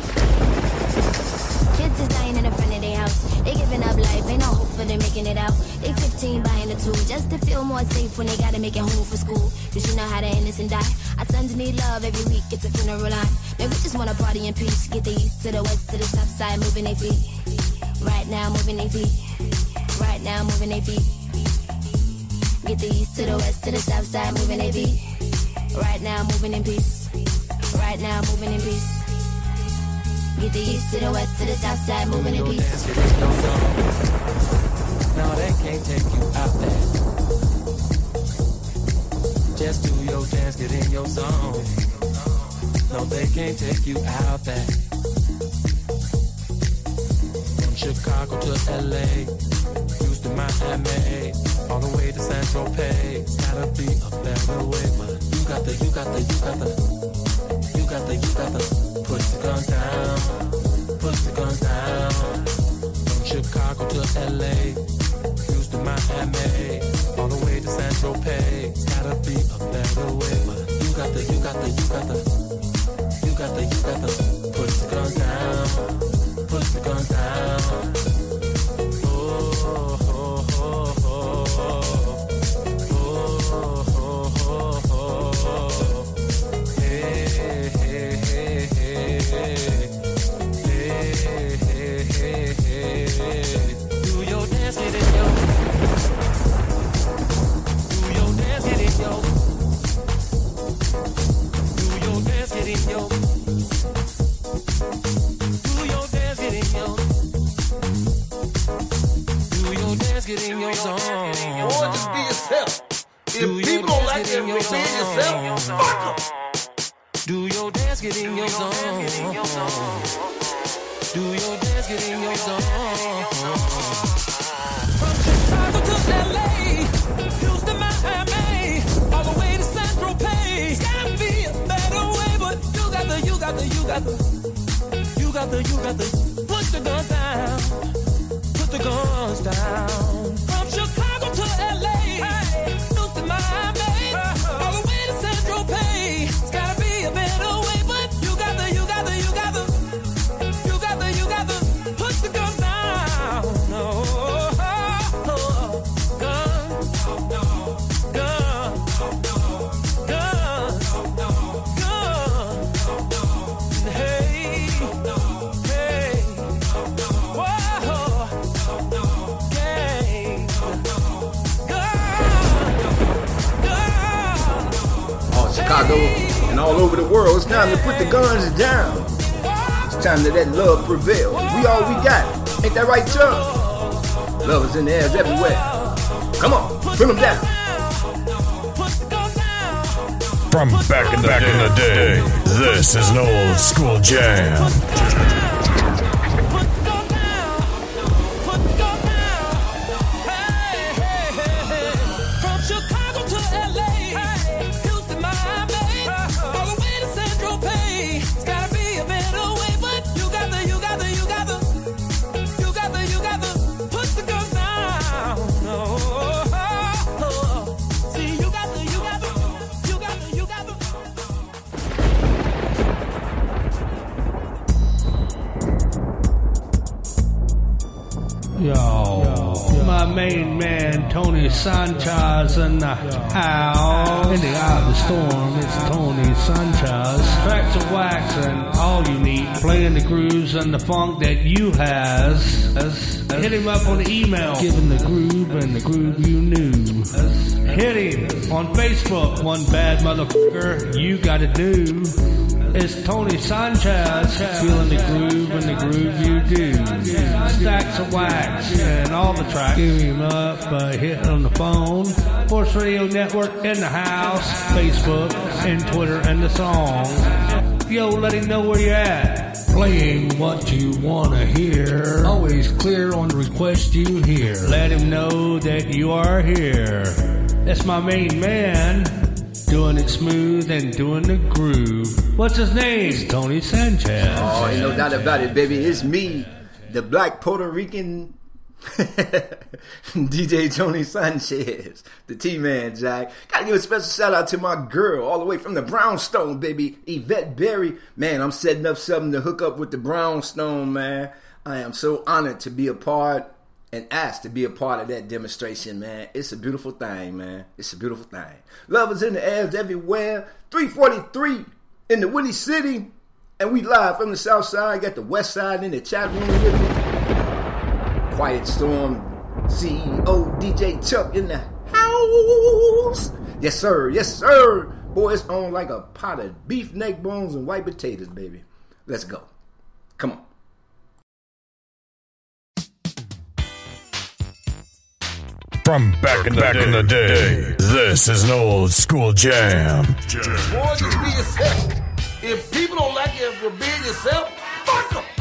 Need 11.58 11.76
love 11.76 12.04
every 12.04 12.24
week, 12.32 12.44
it's 12.52 12.64
a 12.64 12.70
funeral 12.70 13.10
line. 13.10 13.34
Man, 13.58 13.68
we 13.68 13.76
just 13.82 13.96
wanna 13.98 14.14
party 14.14 14.46
in 14.46 14.54
peace. 14.54 14.86
Get 14.86 15.02
the 15.02 15.10
east 15.10 15.42
to 15.42 15.50
the 15.50 15.62
west 15.62 15.90
to 15.90 15.98
the 15.98 16.04
south 16.04 16.30
side, 16.30 16.58
moving 16.60 16.84
their 16.84 16.94
feet. 16.94 17.18
Right 18.00 18.26
now, 18.28 18.50
moving 18.50 18.76
their 18.76 18.88
feet. 18.88 19.10
Right 20.00 20.22
now, 20.22 20.44
moving 20.44 20.70
their 20.70 20.80
feet. 20.80 21.02
Get 22.64 22.78
the 22.78 22.86
east 22.94 23.16
to 23.16 23.26
the 23.26 23.36
west 23.36 23.64
to 23.64 23.72
the 23.72 23.78
south 23.78 24.06
side, 24.06 24.34
moving 24.34 24.58
their 24.58 24.72
feet. 24.72 25.02
Right 25.76 26.00
now, 26.00 26.22
moving 26.22 26.54
in 26.54 26.62
peace. 26.62 27.10
Right 27.74 27.98
now, 28.00 28.20
moving 28.30 28.52
in 28.54 28.60
peace. 28.60 28.88
Get 30.40 30.52
the 30.52 30.60
east 30.60 30.94
to 30.94 31.00
the 31.00 31.10
west 31.10 31.40
to 31.40 31.46
the 31.46 31.56
south 31.58 31.78
side, 31.80 32.06
moving 32.06 32.36
in 32.36 32.44
peace. 32.46 32.86
No, 35.16 35.26
they 35.34 35.52
can't 35.58 35.84
take 35.84 36.06
you 36.14 36.22
out 36.38 36.54
there. 36.60 36.97
Just 39.58 39.82
do 39.82 40.04
your 40.04 40.24
dance, 40.26 40.54
get 40.54 40.70
in 40.70 40.88
your 40.92 41.04
zone. 41.06 41.64
No, 42.92 43.04
they 43.06 43.26
can't 43.26 43.58
take 43.58 43.84
you 43.88 43.98
out 44.06 44.44
there. 44.44 44.64
From 47.58 47.74
Chicago 47.74 48.38
to 48.38 48.52
LA, 48.86 49.26
Houston, 49.98 50.36
Miami, 50.36 51.32
all 51.68 51.80
the 51.80 51.92
way 51.96 52.12
to 52.12 52.20
San 52.20 52.44
Tropez. 52.44 53.36
Gotta 53.42 53.66
be 53.74 53.90
a 53.98 54.10
better 54.22 54.62
way, 54.62 54.86
man. 54.94 55.18
You 55.26 55.42
got 55.50 55.64
the, 55.66 55.74
you 55.82 55.90
got 55.90 56.06
the, 56.14 56.20
you 56.22 56.38
got 56.38 56.58
the, 56.62 56.70
you 57.74 57.84
got 57.90 58.06
the, 58.06 58.14
you 58.14 58.32
got 58.38 58.52
the. 58.52 58.62
Put 59.08 59.20
the 59.20 59.42
guns 59.42 59.66
down, 59.66 60.18
put 61.00 61.14
the 61.26 61.32
guns 61.34 61.58
down. 61.58 62.46
From 63.10 63.24
Chicago 63.24 63.88
to 63.88 64.06
LA, 64.30 64.54
Houston, 65.50 65.82
Miami, 65.82 66.97
all 67.18 67.28
the 67.28 67.44
way 67.46 67.60
to 67.60 67.68
San 67.68 67.92
Tropez. 67.92 68.86
Gotta 68.86 69.14
be 69.28 69.34
a 69.34 69.58
better 69.72 70.06
way, 70.14 70.36
but 70.46 70.58
you 70.82 70.90
got 70.94 71.12
the, 71.12 71.22
you 71.32 71.38
got 71.42 71.56
the, 71.60 71.68
you 71.68 71.88
got 71.88 72.06
the. 72.06 72.18
You 73.26 73.32
got 73.34 73.54
the, 73.54 73.62
you 73.62 73.82
got 73.82 74.00
the. 74.02 74.10
Put 74.56 74.68
the 74.68 74.88
guns 74.90 75.14
down, 75.14 76.46
put 76.48 76.62
the 76.62 76.80
guns 76.80 77.08
down. 77.08 78.17
Being 114.70 114.84
yourself, 114.84 115.60
zone. 115.60 116.16
Do 117.26 117.46
your 117.46 117.70
dance, 117.70 118.00
get 118.00 118.16
in 118.18 118.36
your 118.36 118.48
zone. 118.48 118.72
Do 121.14 121.22
your 121.22 121.56
dance, 121.58 121.88
get 121.88 122.08
in 122.08 122.22
your 122.22 122.36
zone. 122.36 122.60
From 124.98 125.14
Chicago 125.24 125.80
to 125.80 125.94
LA, 126.34 126.48
Houston, 127.40 127.78
Miami, 127.78 128.82
all 129.14 129.24
the 129.24 129.34
way 129.40 129.56
to 129.56 129.62
San 129.62 129.88
Tropez. 129.96 130.70
It's 130.70 130.80
gotta 130.80 131.16
be 131.16 131.44
a 131.44 131.52
better 131.66 132.04
way, 132.18 132.36
but 132.38 132.56
you 132.76 132.84
got 132.92 133.06
the, 133.08 133.20
you 133.26 133.38
got 133.38 133.56
the, 133.56 133.66
you 133.66 133.82
got 133.86 134.04
the, 134.04 134.14
you 135.18 135.32
got 135.32 135.50
the, 135.50 135.62
you 135.62 135.76
got 135.76 135.96
the. 135.96 136.44
Put 136.46 136.64
the 136.72 136.80
guns 136.80 137.08
down, 137.08 137.58
put 138.54 138.70
the 138.70 138.78
guns 138.78 139.40
down. 139.40 140.17
Chicago 175.68 175.96
and 176.48 176.58
all 176.58 176.76
over 176.80 176.96
the 176.96 177.04
world. 177.04 177.36
It's 177.36 177.44
time 177.44 177.76
to 177.76 177.82
put 177.82 177.98
the 177.98 178.06
guns 178.06 178.48
down. 178.58 179.04
It's 179.84 180.02
time 180.02 180.24
to 180.24 180.32
let 180.32 180.48
love 180.52 180.86
prevail. 180.86 181.32
We 181.32 181.66
all 181.66 181.80
we 181.80 182.02
got. 182.02 182.24
Ain't 182.64 182.72
that 182.72 182.86
right, 182.88 183.06
Chuck? 183.06 183.54
Love 184.46 184.64
is 184.64 184.76
in 184.76 184.86
the 184.86 184.94
air 184.94 185.10
everywhere. 185.14 185.58
Come 186.40 186.54
on, 186.54 186.80
put 186.80 187.06
them 187.06 187.16
down. 187.16 187.36
From 190.50 190.70
back 190.88 191.12
in 191.12 191.20
the, 191.20 191.28
back 191.28 191.42
in 191.42 191.58
the 191.58 191.74
day, 191.76 192.22
this 192.46 192.94
is 192.94 193.10
an 193.10 193.18
old 193.18 193.58
school 193.58 194.00
jam. 194.00 195.37
Sanchez 231.68 232.56
and 232.56 232.80
the 232.80 232.94
house. 232.94 234.26
In 234.32 234.40
the 234.40 234.56
eye 234.56 234.80
of 234.80 234.86
the 234.86 234.94
storm, 234.94 235.58
it's 235.58 235.76
Tony 235.90 236.34
Sanchez. 236.34 237.20
Tracks 237.44 237.76
of 237.76 237.92
wax 237.92 238.36
and 238.46 238.74
all 238.78 239.06
you 239.06 239.18
need. 239.18 239.46
Playing 239.56 239.92
the 239.92 240.00
grooves 240.00 240.54
and 240.54 240.72
the 240.72 240.78
funk 240.78 241.22
that 241.22 241.42
you 241.42 241.70
has. 241.72 242.72
Hit 243.42 243.52
him 243.52 243.68
up 243.68 243.86
on 243.86 243.98
the 243.98 244.10
email. 244.10 244.58
Giving 244.58 244.88
the 244.88 244.96
groove 245.04 245.50
and 245.56 245.76
the 245.76 245.80
groove 245.80 246.26
you 246.26 246.40
knew. 246.40 246.72
Hit 247.74 248.14
him 248.14 248.50
on 248.50 248.72
Facebook. 248.72 249.44
One 249.44 249.62
bad 249.66 249.98
motherfucker 249.98 250.98
you 250.98 251.18
gotta 251.18 251.48
do. 251.48 252.02
It's 252.74 253.02
Tony 253.02 253.38
Sanchez 253.38 254.36
feeling 254.60 254.88
the 254.90 255.02
groove 255.06 255.50
and 255.50 255.62
the 255.62 255.74
groove 255.74 256.20
you 256.20 256.40
do. 256.56 256.74
Stacks 257.60 257.98
of 257.98 258.12
wax 258.12 258.78
and 258.80 259.12
all 259.12 259.32
the 259.32 259.44
tracks. 259.50 259.76
Give 259.76 259.98
him 259.98 260.20
up, 260.20 260.60
uh, 260.70 260.92
hit 260.92 261.26
on 261.26 261.42
the 261.42 261.50
phone. 261.50 262.04
Force 262.48 262.74
Radio 262.74 263.06
Network 263.06 263.52
in 263.64 263.80
the 263.80 263.88
house, 263.88 264.52
Facebook 264.72 265.32
and 265.64 265.80
Twitter 265.92 266.20
and 266.28 266.42
the 266.42 266.50
song. 266.50 267.90
Yo, 267.90 268.10
let 268.10 268.34
him 268.34 268.46
know 268.46 268.68
where 268.68 268.78
you're 268.78 268.94
at. 268.94 269.56
Playing 269.68 270.38
what 270.38 270.70
you 270.70 270.98
wanna 271.00 271.46
hear. 271.46 272.22
Always 272.26 272.70
clear 272.72 273.14
on 273.14 273.28
the 273.28 273.36
request 273.36 273.94
you 273.94 274.22
hear. 274.22 274.54
Let 274.68 274.90
him 274.90 275.08
know 275.08 275.58
that 275.60 275.88
you 275.94 276.12
are 276.12 276.42
here. 276.42 277.04
That's 277.64 277.86
my 277.86 278.00
main 278.00 278.40
man. 278.40 279.27
Doing 279.70 279.98
it 279.98 280.08
smooth 280.08 280.70
and 280.70 280.96
doing 280.96 281.24
the 281.24 281.36
groove. 281.36 282.38
What's 282.38 282.56
his 282.56 282.74
name? 282.74 283.28
Tony 283.28 283.60
Sanchez. 283.60 284.38
Oh, 284.40 284.66
ain't 284.66 284.80
no 284.80 284.96
doubt 284.96 285.12
about 285.12 285.42
it, 285.42 285.52
baby. 285.52 285.76
It's 285.76 286.02
me, 286.02 286.46
the 286.90 287.02
black 287.02 287.42
Puerto 287.42 287.68
Rican 287.68 288.32
DJ 288.80 290.74
Tony 290.74 291.02
Sanchez, 291.02 292.02
the 292.28 292.34
T 292.34 292.56
Man 292.56 292.96
Jack. 292.96 293.30
Gotta 293.48 293.66
give 293.66 293.74
a 293.74 293.78
special 293.78 294.04
shout 294.04 294.32
out 294.32 294.46
to 294.48 294.58
my 294.58 294.86
girl, 294.88 295.26
all 295.26 295.38
the 295.38 295.44
way 295.44 295.58
from 295.58 295.74
the 295.74 295.82
Brownstone, 295.82 296.60
baby, 296.60 296.96
Yvette 297.06 297.54
Berry. 297.56 297.96
Man, 298.16 298.40
I'm 298.40 298.52
setting 298.52 298.86
up 298.86 298.96
something 298.96 299.32
to 299.32 299.40
hook 299.42 299.60
up 299.60 299.78
with 299.78 299.90
the 299.90 299.98
Brownstone, 299.98 300.92
man. 300.94 301.30
I 301.66 301.78
am 301.78 301.92
so 301.92 302.22
honored 302.26 302.60
to 302.60 302.70
be 302.70 302.86
a 302.86 302.94
part 302.94 303.52
and 303.92 304.06
asked 304.10 304.42
to 304.42 304.48
be 304.48 304.64
a 304.64 304.70
part 304.70 305.00
of 305.00 305.08
that 305.08 305.28
demonstration, 305.28 306.00
man. 306.00 306.28
It's 306.34 306.52
a 306.52 306.56
beautiful 306.56 306.90
thing, 306.92 307.36
man. 307.36 307.64
It's 307.76 307.92
a 307.92 307.96
beautiful 307.96 308.24
thing. 308.24 308.56
Love 308.86 309.12
is 309.12 309.22
in 309.22 309.34
the 309.34 309.44
air 309.44 309.70
everywhere. 309.74 310.48
343 310.70 311.64
in 312.10 312.20
the 312.20 312.28
Windy 312.28 312.52
City. 312.52 313.10
And 313.60 313.72
we 313.72 313.82
live 313.82 314.18
from 314.18 314.30
the 314.30 314.36
south 314.36 314.66
side, 314.66 315.00
got 315.02 315.14
the 315.14 315.22
west 315.22 315.52
side 315.52 315.82
in 315.82 315.90
the 315.90 316.00
chat 316.00 316.30
room 316.30 316.46
with 316.46 316.80
me. 316.80 318.36
Quiet 318.36 318.66
Storm 318.66 319.16
CEO 319.64 320.60
DJ 320.60 321.08
Chuck 321.08 321.34
in 321.34 321.48
the 321.48 321.58
house. 321.92 323.32
Yes, 323.60 323.74
sir. 323.74 324.10
Yes, 324.10 324.32
sir. 324.32 324.84
Boy, 325.14 325.32
it's 325.32 325.48
on 325.48 325.72
like 325.72 325.90
a 325.90 326.02
pot 326.02 326.38
of 326.38 326.68
beef 326.68 326.94
neck 326.94 327.20
bones 327.20 327.56
and 327.56 327.66
white 327.66 327.84
potatoes, 327.84 328.28
baby. 328.28 328.62
Let's 329.06 329.24
go. 329.24 329.42
Come 330.18 330.32
on. 330.32 330.47
From 335.88 336.12
back 336.20 336.46
in 336.46 336.54
the, 336.54 336.60
back 336.60 336.76
in 336.76 336.90
the 336.90 337.02
day, 337.02 337.74
this 337.78 338.28
is 338.28 338.44
an 338.44 338.50
old 338.50 338.92
school 338.92 339.32
jam. 339.32 340.04
Boy, 340.04 340.12
just 340.18 341.18
be 341.18 341.30
yourself. 341.30 341.92
If 342.42 342.70
people 342.70 342.96
don't 342.98 343.14
like 343.14 343.40
you 343.40 343.50
for 343.52 343.70
being 343.70 344.04
yourself, 344.04 344.52
fuck 344.84 345.10
them. 345.14 345.37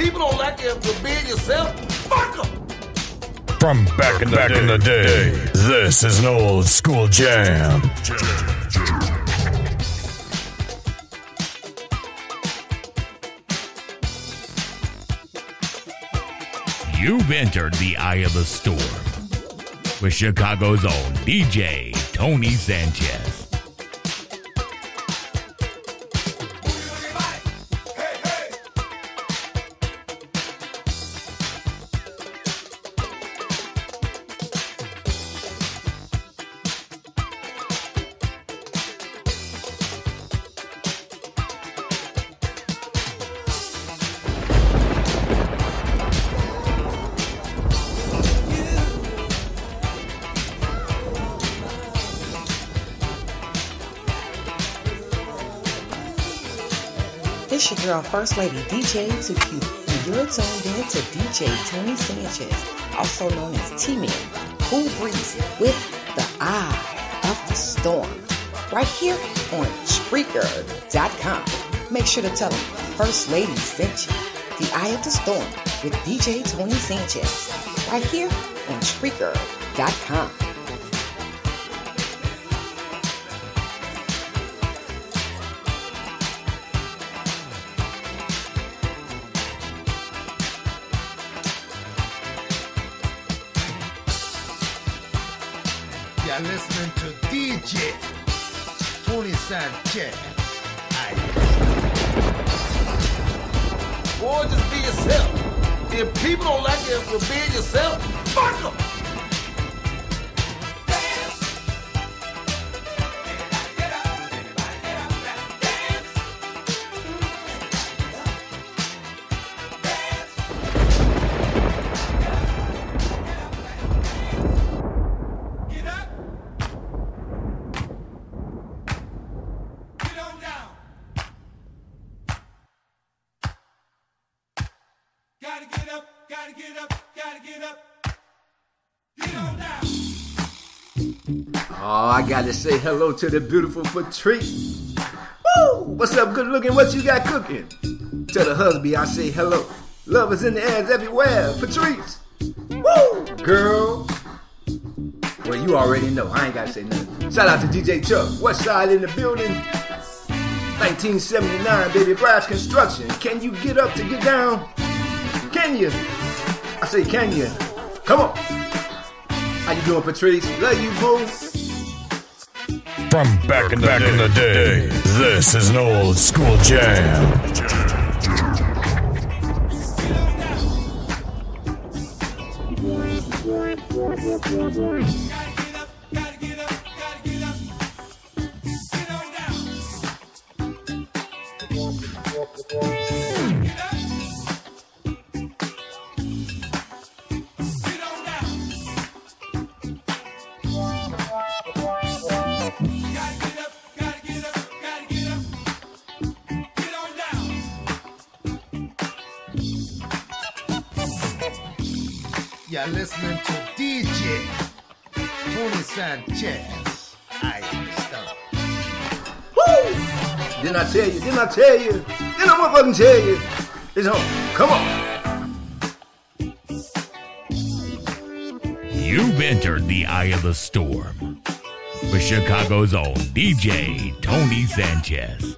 People 0.00 0.20
don't 0.20 0.38
like 0.38 0.60
you, 0.62 0.68
you 0.68 0.94
being 1.02 1.26
yourself, 1.26 1.78
fuck 2.06 2.34
them. 2.36 2.66
From 3.58 3.84
back 3.98 4.22
in 4.22 4.30
the, 4.30 4.36
back 4.36 4.50
in 4.50 4.66
the 4.66 4.78
day, 4.78 5.30
this 5.52 6.02
is 6.02 6.20
an 6.20 6.26
old 6.26 6.64
school 6.64 7.06
jam. 7.06 7.82
You've 16.98 17.30
entered 17.30 17.74
the 17.74 17.96
eye 17.98 18.22
of 18.26 18.32
the 18.32 18.44
storm 18.44 18.78
with 20.00 20.14
Chicago's 20.14 20.84
own 20.84 21.12
DJ 21.26 21.92
Tony 22.12 22.50
Sanchez. 22.50 23.29
First 58.10 58.36
Lady 58.36 58.56
DJ 58.62 59.06
2Q, 59.08 59.52
and 59.86 60.06
you're 60.06 60.26
to 60.26 60.40
DJ 60.42 61.70
Tony 61.70 61.94
Sanchez, 61.94 62.68
also 62.98 63.30
known 63.30 63.54
as 63.54 63.84
T-Man, 63.84 64.10
Cool 64.62 64.88
Breeze, 64.98 65.36
with 65.60 65.78
the 66.16 66.26
Eye 66.40 67.20
of 67.22 67.48
the 67.48 67.54
Storm, 67.54 68.10
right 68.72 68.88
here 68.88 69.14
on 69.52 69.66
Spreaker.com. 69.86 71.44
Make 71.92 72.06
sure 72.06 72.24
to 72.24 72.30
tell 72.30 72.50
them 72.50 72.58
First 72.96 73.30
Lady 73.30 73.54
sent 73.54 74.08
you. 74.08 74.12
The 74.58 74.72
Eye 74.74 74.88
of 74.88 75.04
the 75.04 75.10
Storm 75.10 75.46
with 75.84 75.94
DJ 76.04 76.42
Tony 76.50 76.72
Sanchez, 76.72 77.86
right 77.92 78.04
here 78.04 78.26
on 78.26 78.80
Spreaker.com. 78.80 80.49
Gotta 142.50 142.62
say 142.62 142.78
hello 142.78 143.12
to 143.12 143.30
the 143.30 143.40
beautiful 143.40 143.84
Patrice. 143.84 144.92
Woo! 145.56 145.84
What's 145.84 146.16
up, 146.16 146.34
good 146.34 146.48
looking? 146.48 146.74
What 146.74 146.92
you 146.92 147.00
got 147.00 147.24
cooking? 147.24 147.68
To 148.26 148.42
the 148.42 148.56
husband 148.56 148.96
I 148.96 149.04
say 149.04 149.30
hello. 149.30 149.64
Love 150.06 150.32
is 150.32 150.42
in 150.42 150.54
the 150.54 150.62
air 150.64 150.92
everywhere. 150.92 151.54
Patrice. 151.60 152.18
Woo! 152.70 153.36
Girl. 153.36 154.04
Well, 155.46 155.62
you 155.62 155.76
already 155.76 156.10
know. 156.10 156.26
I 156.26 156.46
ain't 156.46 156.54
gotta 156.54 156.72
say 156.72 156.82
nothing. 156.82 157.30
Shout 157.30 157.46
out 157.46 157.60
to 157.60 157.68
DJ 157.68 158.04
Chuck. 158.04 158.42
West 158.42 158.64
Side 158.64 158.90
in 158.90 159.02
the 159.02 159.08
building. 159.14 159.54
1979, 160.82 161.92
baby. 161.92 162.14
Brass 162.14 162.48
Construction. 162.48 163.08
Can 163.20 163.40
you 163.40 163.52
get 163.62 163.78
up 163.78 163.94
to 163.94 164.02
get 164.02 164.24
down? 164.24 164.68
Can 165.52 165.76
you? 165.76 165.92
I 166.82 166.86
say, 166.88 167.04
can 167.04 167.30
you? 167.30 167.46
Come 168.04 168.22
on. 168.22 168.36
How 168.36 169.70
you 169.70 169.82
doing, 169.82 170.02
Patrice? 170.02 170.44
Love 170.60 170.80
you, 170.82 170.90
boo. 170.98 171.49
From 173.10 173.26
back 173.48 173.72
in 173.72 173.80
the, 173.80 173.86
back 173.88 174.02
in 174.02 174.16
the 174.16 174.28
day, 174.28 174.86
this 175.18 175.56
is 175.56 175.70
an 175.70 175.78
old 175.78 176.16
school 176.16 176.56
jam. 176.58 177.40
You're 212.70 212.86
listening 212.86 213.36
to 213.36 213.52
DJ 213.74 214.46
Tony 215.12 215.82
Sanchez. 215.82 217.16
I 217.42 217.60
understand. 217.62 218.36
Woo! 219.56 220.62
Didn't 220.62 220.76
I 220.76 220.84
tell 220.88 221.08
you? 221.10 221.18
Didn't 221.18 221.38
I 221.40 221.46
tell 221.46 221.76
you? 221.76 221.90
Didn't 221.90 222.48
I 222.48 222.54
motherfucking 222.60 222.96
tell 222.96 223.18
you? 223.26 223.40
It's 223.96 224.06
home. 224.06 224.24
Come 224.54 224.70
on. 224.70 224.86
You've 228.92 229.40
entered 229.40 229.88
the 229.88 230.06
eye 230.06 230.26
of 230.26 230.42
the 230.42 230.54
storm 230.54 231.42
with 232.12 232.22
Chicago's 232.22 232.94
own 232.94 233.16
DJ 233.34 234.14
Tony 234.22 234.66
Sanchez. 234.66 235.49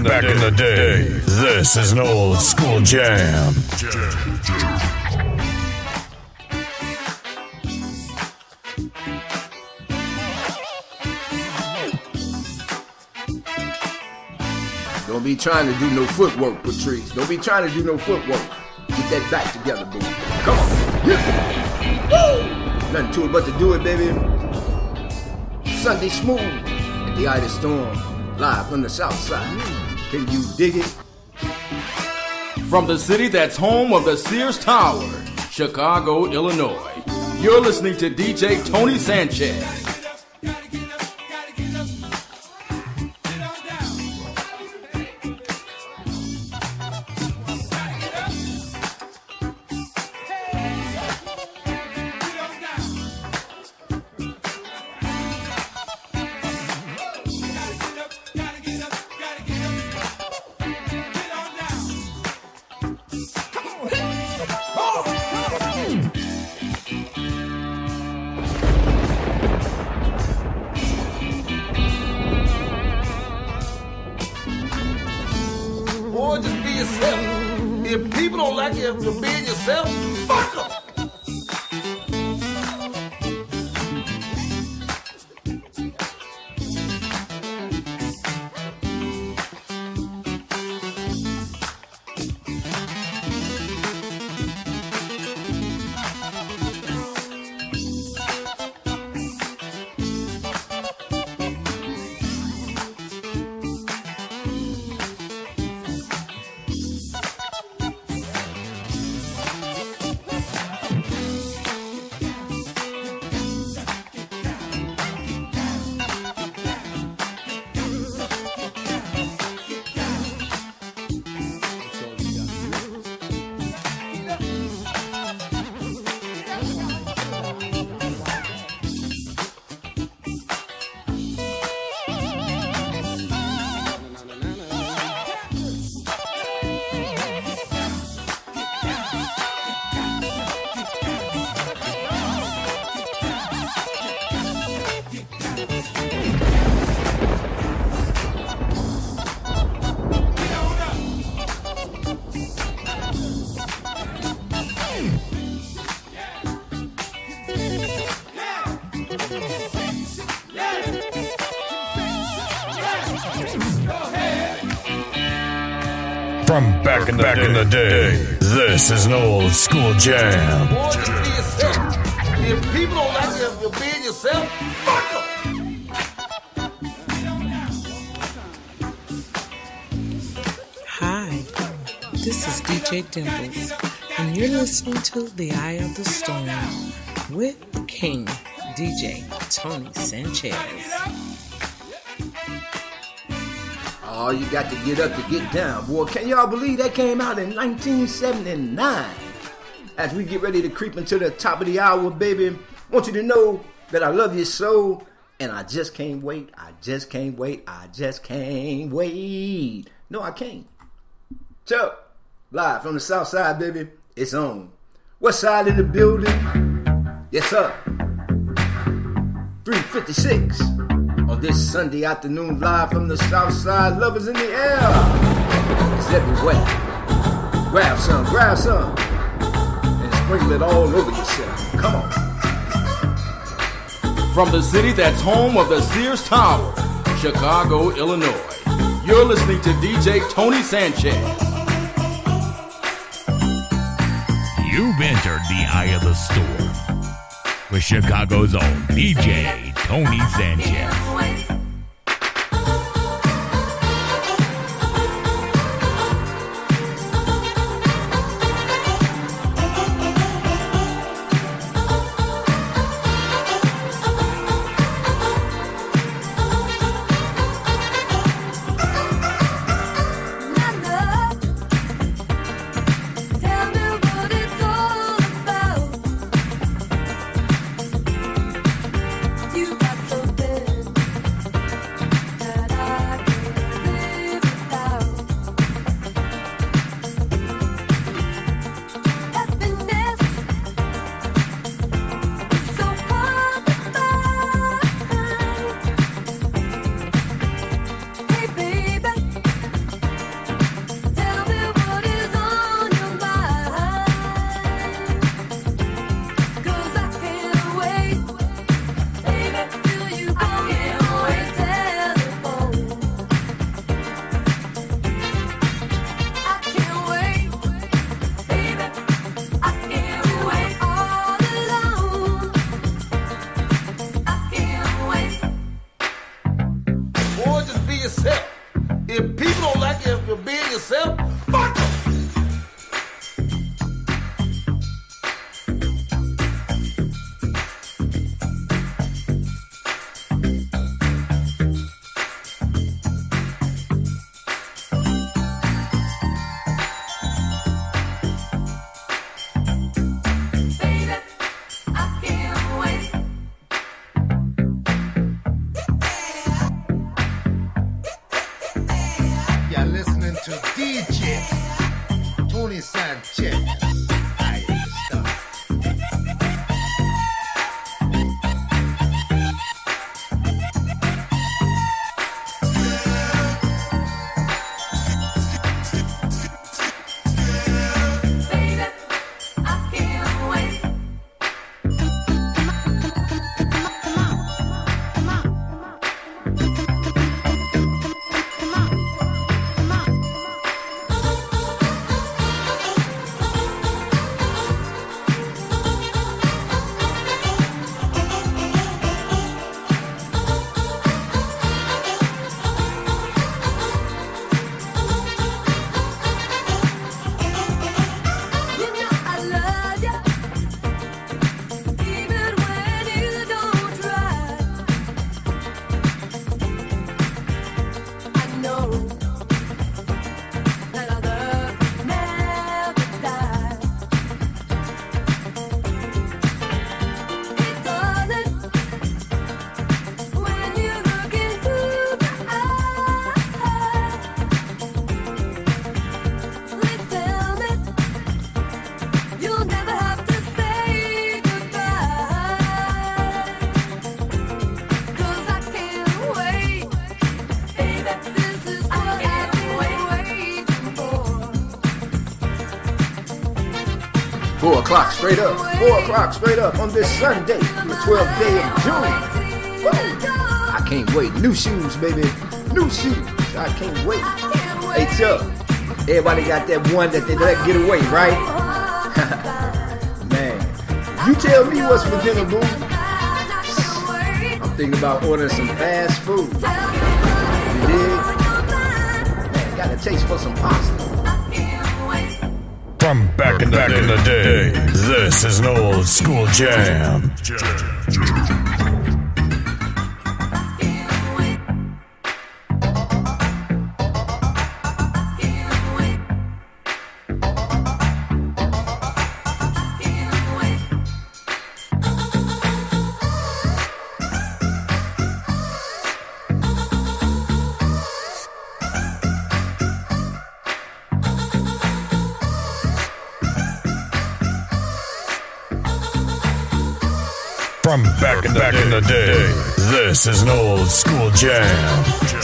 In 0.00 0.04
the, 0.04 0.08
back 0.08 0.24
in 0.24 0.38
the 0.40 0.50
day, 0.50 1.02
this 1.42 1.76
is 1.76 1.92
an 1.92 1.98
old 1.98 2.38
school 2.38 2.80
jam. 2.80 3.52
Don't 15.06 15.24
be 15.24 15.36
trying 15.36 15.70
to 15.70 15.78
do 15.78 15.90
no 15.90 16.06
footwork, 16.06 16.62
Patrice. 16.62 17.10
Don't 17.10 17.28
be 17.28 17.36
trying 17.36 17.68
to 17.68 17.74
do 17.74 17.84
no 17.84 17.98
footwork. 17.98 18.40
Get 18.88 19.10
that 19.10 19.28
back 19.30 19.52
together, 19.52 19.84
boo. 19.84 20.00
Come 20.44 20.58
on. 20.58 21.08
Yeah. 21.08 22.10
Woo! 22.10 22.92
Nothing 22.92 23.12
to 23.12 23.24
it 23.26 23.32
but 23.32 23.44
to 23.44 23.58
do 23.58 23.74
it, 23.74 23.82
baby. 23.82 24.14
Sunday 25.76 26.08
Smooth 26.08 26.40
at 26.40 27.16
the 27.16 27.24
the 27.24 27.48
Storm, 27.48 28.38
live 28.38 28.68
from 28.68 28.82
the 28.82 28.88
south 28.88 29.14
side. 29.14 29.79
Can 30.10 30.26
you 30.26 30.42
dig 30.56 30.74
it? 30.74 30.92
From 32.68 32.88
the 32.88 32.98
city 32.98 33.28
that's 33.28 33.56
home 33.56 33.92
of 33.92 34.04
the 34.04 34.16
Sears 34.16 34.58
Tower, 34.58 35.08
Chicago, 35.52 36.26
Illinois. 36.26 36.90
You're 37.40 37.60
listening 37.60 37.96
to 37.98 38.10
DJ 38.10 38.68
Tony 38.68 38.98
Sanchez. 38.98 39.69
Back 167.00 167.08
in 167.08 167.16
the, 167.16 167.22
back 167.22 167.38
in 167.38 167.52
the 167.54 167.64
day, 167.64 168.10
this 168.40 168.90
is 168.90 169.06
an 169.06 169.12
old 169.14 169.52
school 169.52 169.94
jam. 169.94 170.68
Boy, 170.68 170.90
just 170.92 171.06
be 171.06 171.12
yourself. 171.30 171.96
If 172.42 172.72
people 172.72 172.94
don't 172.94 173.14
like 173.14 173.40
you 173.40 173.48
for 173.48 173.70
being 173.80 174.04
yourself, 174.04 174.48
fuck 174.84 175.12
them. 175.12 175.88
Hi, 180.86 181.30
this 182.12 182.46
is 182.46 182.60
DJ 182.62 183.10
Dimples, 183.10 183.72
and 184.18 184.36
you're 184.36 184.48
listening 184.48 185.00
to 185.02 185.22
The 185.36 185.52
Eye 185.52 185.78
of 185.80 185.96
the 185.96 186.04
Storm 186.04 186.48
with 187.30 187.72
the 187.72 187.84
King, 187.86 188.26
DJ 188.76 189.24
Tony 189.50 189.90
Sanchez. 189.94 191.29
Oh, 194.22 194.28
you 194.28 194.44
got 194.50 194.70
to 194.70 194.76
get 194.84 195.00
up 195.00 195.16
to 195.16 195.30
get 195.30 195.50
down, 195.50 195.86
boy. 195.86 196.04
Can 196.04 196.28
y'all 196.28 196.46
believe 196.46 196.76
that 196.76 196.92
came 196.92 197.22
out 197.22 197.38
in 197.38 197.56
1979? 197.56 199.10
As 199.96 200.12
we 200.12 200.24
get 200.24 200.42
ready 200.42 200.60
to 200.60 200.68
creep 200.68 200.98
into 200.98 201.18
the 201.18 201.30
top 201.30 201.62
of 201.62 201.66
the 201.66 201.80
hour, 201.80 202.10
baby, 202.10 202.54
want 202.90 203.06
you 203.06 203.14
to 203.14 203.22
know 203.22 203.64
that 203.90 204.02
I 204.02 204.10
love 204.10 204.36
you 204.36 204.44
so, 204.44 205.06
and 205.40 205.50
I 205.50 205.62
just 205.62 205.94
can't 205.94 206.22
wait. 206.22 206.50
I 206.58 206.72
just 206.82 207.08
can't 207.08 207.38
wait. 207.38 207.64
I 207.66 207.86
just 207.94 208.22
can't 208.22 208.92
wait. 208.92 209.88
No, 210.10 210.20
I 210.20 210.32
can't. 210.32 210.68
Chuck, 211.64 212.12
live 212.52 212.82
from 212.82 212.92
the 212.92 213.00
south 213.00 213.28
side, 213.28 213.58
baby. 213.58 213.88
It's 214.14 214.34
on. 214.34 214.70
West 215.18 215.40
side 215.40 215.66
in 215.66 215.78
the 215.78 215.82
building. 215.82 217.26
Yes, 217.30 217.46
sir. 217.46 217.72
356 219.64 220.89
on 221.30 221.40
this 221.40 221.72
Sunday 221.72 222.04
afternoon, 222.04 222.58
live 222.58 222.90
from 222.90 223.06
the 223.06 223.16
south 223.16 223.52
side. 223.52 223.98
Lovers 223.98 224.26
in 224.26 224.34
the 224.34 224.40
air. 224.40 224.80
It's 225.96 226.10
everywhere. 226.10 226.64
Grab 227.70 227.98
some, 227.98 228.24
grab 228.24 228.58
some, 228.58 228.96
and 228.98 230.14
sprinkle 230.14 230.52
it 230.52 230.62
all 230.62 230.88
over 230.88 231.10
yourself. 231.10 231.72
Come 231.78 231.94
on. 231.94 232.10
From 234.34 234.50
the 234.50 234.60
city 234.60 234.92
that's 234.92 235.20
home 235.20 235.56
of 235.56 235.68
the 235.68 235.80
Sears 235.80 236.24
Tower, 236.24 236.74
Chicago, 237.18 237.90
Illinois. 237.90 238.56
You're 239.04 239.24
listening 239.24 239.60
to 239.62 239.70
DJ 239.74 240.28
Tony 240.32 240.62
Sanchez. 240.62 241.14
You've 244.72 245.00
entered 245.00 245.42
the 245.48 245.64
eye 245.70 245.92
of 245.94 246.02
the 246.02 246.14
storm 246.14 246.89
with 247.70 247.82
Chicago's 247.82 248.54
own 248.54 248.62
DJ 248.88 249.74
Tony 249.74 250.18
Sanchez. 250.30 251.39
yourself. 328.10 328.44
If 329.08 329.36
people 329.36 329.62
don't 329.62 329.80
like 329.80 330.04
you 330.04 330.12
if 330.14 330.26
you're 330.26 330.36
being 330.38 330.70
yourself, 330.72 331.19
straight 455.30 455.46
up. 455.46 455.78
Four 455.78 455.98
o'clock 456.00 456.32
straight 456.34 456.58
up 456.58 456.78
on 456.78 456.90
this 456.90 457.08
Sunday, 457.18 457.58
the 457.58 457.94
12th 458.04 458.38
day 458.40 458.62
of 458.62 458.82
June. 458.82 459.84
Woo! 459.84 459.90
I 459.92 460.84
can't 460.88 461.14
wait. 461.14 461.32
New 461.34 461.54
shoes, 461.54 461.96
baby. 461.96 462.22
New 462.72 462.90
shoes. 462.90 463.16
I 463.56 463.68
can't 463.78 464.06
wait. 464.06 464.22
Hey, 464.94 465.06
Chuck. 465.16 465.42
Everybody 466.08 466.44
got 466.44 466.66
that 466.66 466.92
one 466.92 467.10
that 467.12 467.26
they 467.28 467.36
let 467.36 467.64
get 467.66 467.76
away, 467.76 468.00
right? 468.10 468.36
Man, 470.30 470.58
you 471.28 471.34
tell 471.34 471.64
me 471.64 471.80
what's 471.82 472.04
for 472.04 472.20
dinner, 472.22 472.44
boo. 472.44 472.60
I'm 474.62 474.76
thinking 474.76 474.98
about 474.98 475.24
ordering 475.24 475.50
some 475.50 475.68
fast 475.68 476.20
food. 476.22 476.48
You 476.48 477.86
dig? 477.86 478.10
Man, 479.52 479.76
got 479.76 479.92
a 479.92 479.96
taste 480.02 480.26
for 480.26 480.38
some 480.38 480.54
pasta. 480.54 481.10
From 482.98 483.34
back 483.36 483.62
in 483.62 483.70
back 483.70 483.90
in 483.90 484.06
the 484.06 484.16
day, 484.24 484.89
this 485.00 485.44
is 485.44 485.60
an 485.60 485.66
old 485.66 486.06
school 486.06 486.46
jam. 486.48 487.29
This 520.10 520.26
is 520.26 520.42
an 520.42 520.48
old 520.48 520.88
school 520.88 521.30
jam. 521.30 522.39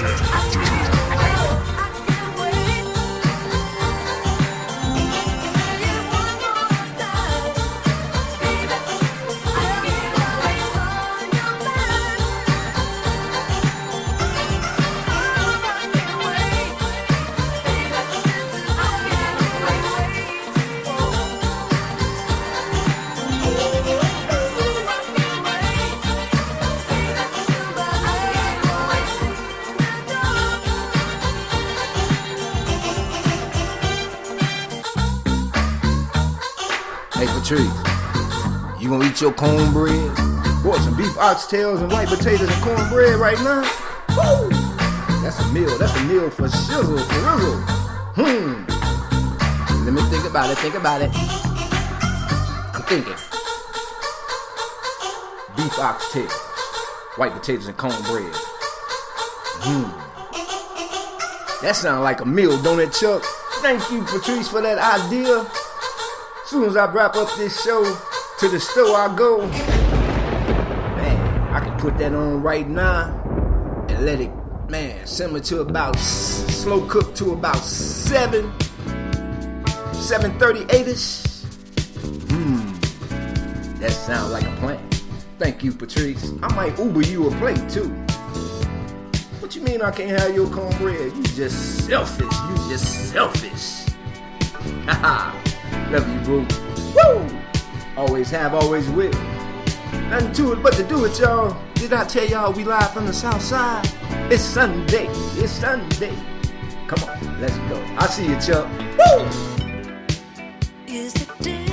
Patrice, 37.46 38.80
you 38.80 38.88
gonna 38.88 39.04
eat 39.04 39.20
your 39.20 39.32
cornbread? 39.32 40.16
Boy, 40.64 40.76
some 40.78 40.96
beef 40.96 41.14
oxtails 41.14 41.80
and 41.80 41.92
white 41.92 42.08
potatoes 42.08 42.52
and 42.52 42.60
cornbread 42.60 43.20
right 43.20 43.38
now? 43.38 43.60
Woo! 44.16 44.48
That's 45.22 45.38
a 45.38 45.46
meal. 45.52 45.78
That's 45.78 45.94
a 45.94 46.04
meal 46.06 46.28
for 46.28 46.48
shizzle, 46.48 46.98
for 46.98 47.20
rizzle. 47.22 47.60
Hmm. 48.16 48.64
Let 49.84 49.94
me 49.94 50.02
think 50.10 50.24
about 50.24 50.50
it. 50.50 50.58
Think 50.58 50.74
about 50.74 51.02
it. 51.02 51.10
I'm 52.74 52.82
thinking. 52.82 53.14
Beef 55.56 55.72
oxtails, 55.78 56.32
white 57.16 57.32
potatoes 57.32 57.68
and 57.68 57.76
cornbread. 57.76 58.34
Hmm. 59.62 59.84
That 61.62 61.76
sounds 61.76 62.02
like 62.02 62.22
a 62.22 62.26
meal, 62.26 62.60
don't 62.60 62.80
it, 62.80 62.92
Chuck? 62.92 63.22
Thank 63.62 63.88
you, 63.92 64.02
Patrice, 64.02 64.48
for 64.48 64.60
that 64.62 64.78
idea. 64.78 65.46
Soon 66.46 66.62
as 66.64 66.76
I 66.76 66.86
wrap 66.92 67.16
up 67.16 67.28
this 67.36 67.60
show, 67.64 67.82
to 68.38 68.48
the 68.48 68.60
store 68.60 68.96
I 68.96 69.12
go. 69.16 69.44
Man, 70.96 71.52
I 71.52 71.58
can 71.58 71.76
put 71.80 71.98
that 71.98 72.14
on 72.14 72.40
right 72.40 72.68
now 72.68 73.08
and 73.88 74.06
let 74.06 74.20
it, 74.20 74.30
man, 74.68 75.04
simmer 75.08 75.40
to 75.40 75.62
about 75.62 75.96
slow 75.96 76.86
cook 76.86 77.16
to 77.16 77.32
about 77.32 77.56
seven, 77.56 78.52
seven 79.92 80.38
thirty-eight 80.38 80.86
ish. 80.86 81.24
Hmm, 82.30 82.74
that 83.80 83.90
sounds 83.90 84.30
like 84.30 84.44
a 84.44 84.56
plan. 84.60 84.88
Thank 85.40 85.64
you, 85.64 85.72
Patrice. 85.72 86.30
I 86.44 86.54
might 86.54 86.78
Uber 86.78 87.02
you 87.02 87.26
a 87.26 87.30
plate 87.38 87.68
too. 87.68 87.88
What 89.40 89.56
you 89.56 89.62
mean 89.62 89.82
I 89.82 89.90
can't 89.90 90.16
have 90.20 90.32
your 90.32 90.48
cornbread? 90.50 91.12
You 91.12 91.24
just 91.24 91.86
selfish. 91.86 92.32
You 92.50 92.56
just 92.68 93.10
selfish. 93.10 93.92
Haha. 94.86 95.45
Love 95.90 96.08
you, 96.12 96.20
boo. 96.20 96.46
Woo! 96.96 97.38
Always 97.96 98.30
have, 98.30 98.54
always 98.54 98.88
will. 98.90 99.12
Nothing 100.10 100.32
to 100.32 100.52
it 100.52 100.62
but 100.62 100.72
to 100.74 100.82
do 100.82 101.04
it, 101.04 101.18
y'all. 101.18 101.56
Did 101.74 101.92
I 101.92 102.04
tell 102.04 102.26
y'all 102.26 102.52
we 102.52 102.64
live 102.64 102.92
from 102.92 103.06
the 103.06 103.12
south 103.12 103.40
side? 103.40 103.88
It's 104.30 104.42
Sunday. 104.42 105.06
It's 105.36 105.52
Sunday. 105.52 106.14
Come 106.88 107.08
on, 107.08 107.40
let's 107.40 107.56
go. 107.70 107.80
I 107.96 108.06
see 108.06 108.26
you, 108.26 108.40
Chuck. 108.40 108.68
Woo! 108.98 109.26
Is 110.88 111.14
daylight? 111.40 111.65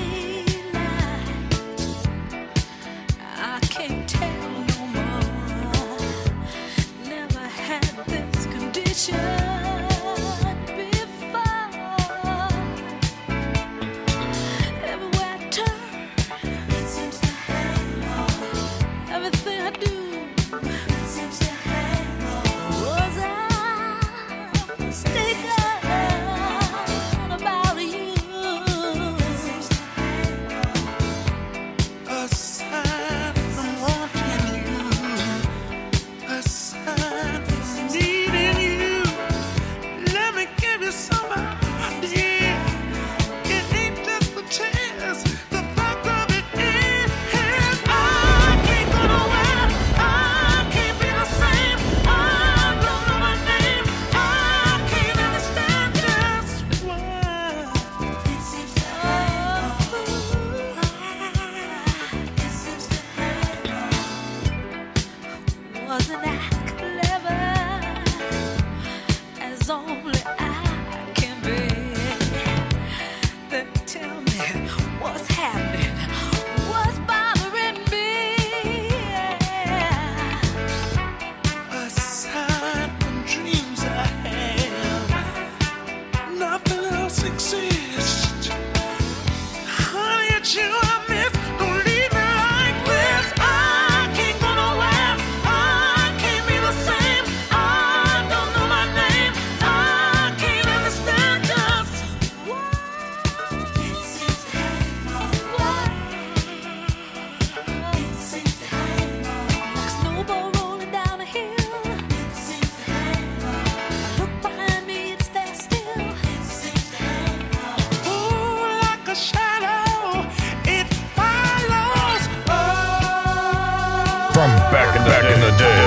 Back 124.74 124.96
in, 124.98 125.04
back 125.06 125.26
in 125.30 125.40
the 125.40 125.54
day, 125.62 125.86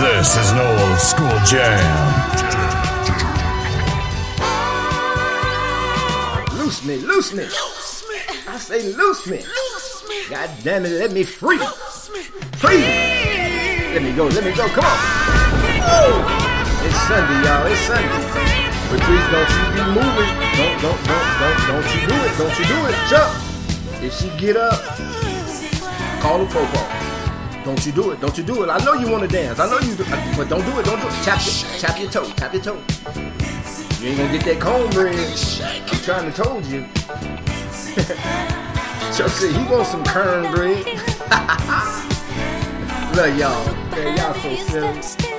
this 0.00 0.38
is 0.38 0.52
an 0.52 0.60
old 0.64 0.98
school 0.98 1.36
jam. 1.44 1.84
Loose 6.56 6.82
me, 6.82 6.96
loose 6.96 7.34
me. 7.34 7.44
I 8.48 8.56
say 8.56 8.90
loose 8.94 9.26
me. 9.26 9.44
God 10.30 10.48
damn 10.64 10.86
it, 10.86 10.92
let 10.92 11.12
me 11.12 11.24
free. 11.24 11.58
Free. 12.56 12.80
Let 13.92 14.02
me 14.02 14.16
go, 14.16 14.28
let 14.28 14.44
me 14.44 14.56
go. 14.56 14.66
Come 14.68 14.86
on. 14.86 14.98
Woo. 15.84 16.24
It's 16.88 16.96
Sunday, 17.04 17.36
y'all. 17.44 17.66
It's 17.68 17.80
Sunday. 17.84 18.08
But 18.88 19.00
please 19.04 19.26
don't 19.28 19.50
you 19.52 19.64
be 19.76 19.84
moving. 19.92 20.32
Don't, 20.56 20.80
don't, 20.80 21.00
don't, 21.04 21.28
don't, 21.36 21.58
don't 21.68 21.88
you 21.92 22.00
do 22.08 22.16
it. 22.16 22.32
Don't 22.40 22.58
you 22.58 22.64
do 22.64 22.78
it. 22.88 22.96
Jump. 23.10 23.32
If 24.02 24.12
she 24.16 24.30
get 24.40 24.56
up, 24.56 24.80
call 26.22 26.38
the 26.38 26.46
popo. 26.46 27.01
Don't 27.64 27.86
you 27.86 27.92
do 27.92 28.10
it. 28.10 28.20
Don't 28.20 28.36
you 28.36 28.42
do 28.42 28.64
it. 28.64 28.68
I 28.68 28.78
know 28.84 28.94
you 28.94 29.08
want 29.08 29.22
to 29.22 29.28
dance. 29.28 29.60
I 29.60 29.70
know 29.70 29.78
you 29.78 29.94
do. 29.94 30.04
But 30.36 30.48
don't 30.48 30.64
do 30.64 30.80
it. 30.80 30.84
Don't 30.84 31.00
do 31.00 31.06
it. 31.06 31.12
Tap 31.22 31.40
your, 31.44 31.54
tap 31.78 31.98
your 32.00 32.10
toe. 32.10 32.24
Tap 32.34 32.52
your 32.52 32.62
toe. 32.62 32.82
You 34.00 34.08
ain't 34.08 34.18
gonna 34.18 34.32
get 34.32 34.44
that 34.46 34.60
cornbread. 34.60 35.14
I'm 35.88 36.00
trying 36.00 36.32
to 36.32 36.42
told 36.42 36.66
you. 36.66 36.82
Chuck 39.16 39.30
said 39.30 39.52
he 39.54 39.64
wants 39.70 39.90
some 39.90 40.02
cornbread. 40.04 40.86
Love 43.16 43.38
y'all. 43.38 43.64
Y'all 44.16 44.34
so 44.34 44.56
silly. 44.56 45.31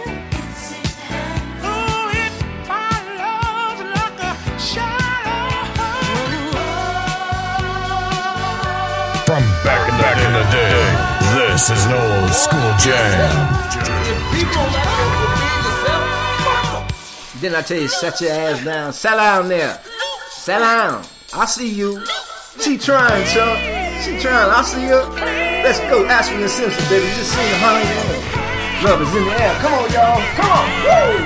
This 11.54 11.70
is 11.70 11.86
an 11.86 11.94
old 11.94 12.34
school 12.34 12.74
jam. 12.82 13.30
Then 17.40 17.54
I 17.54 17.62
tell 17.62 17.78
you, 17.78 17.88
set 17.88 18.20
your 18.22 18.32
ass 18.32 18.66
down. 18.66 18.92
Sit 18.92 19.12
down 19.12 19.50
there. 19.50 19.80
Sit 20.32 20.58
down. 20.58 21.06
I 21.32 21.46
see 21.46 21.70
you. 21.70 22.04
She 22.60 22.76
trying, 22.80 23.24
Chuck. 23.28 23.60
She 24.02 24.18
trying. 24.18 24.50
I 24.50 24.64
see 24.66 24.82
her. 24.90 25.06
Let's 25.62 25.78
go. 25.82 26.04
Ashford 26.08 26.42
and 26.42 26.50
Simpson, 26.50 26.90
baby. 26.90 27.06
Just 27.14 27.32
sing 27.32 27.46
the 27.46 27.58
honey. 27.62 27.86
Love 28.84 29.04
is 29.04 29.14
in 29.14 29.24
the 29.24 29.32
air. 29.38 29.54
Come 29.62 29.74
on, 29.78 29.92
y'all. 29.94 30.26
Come 30.34 30.50
on. 30.50 30.66
Woo! 30.82 31.22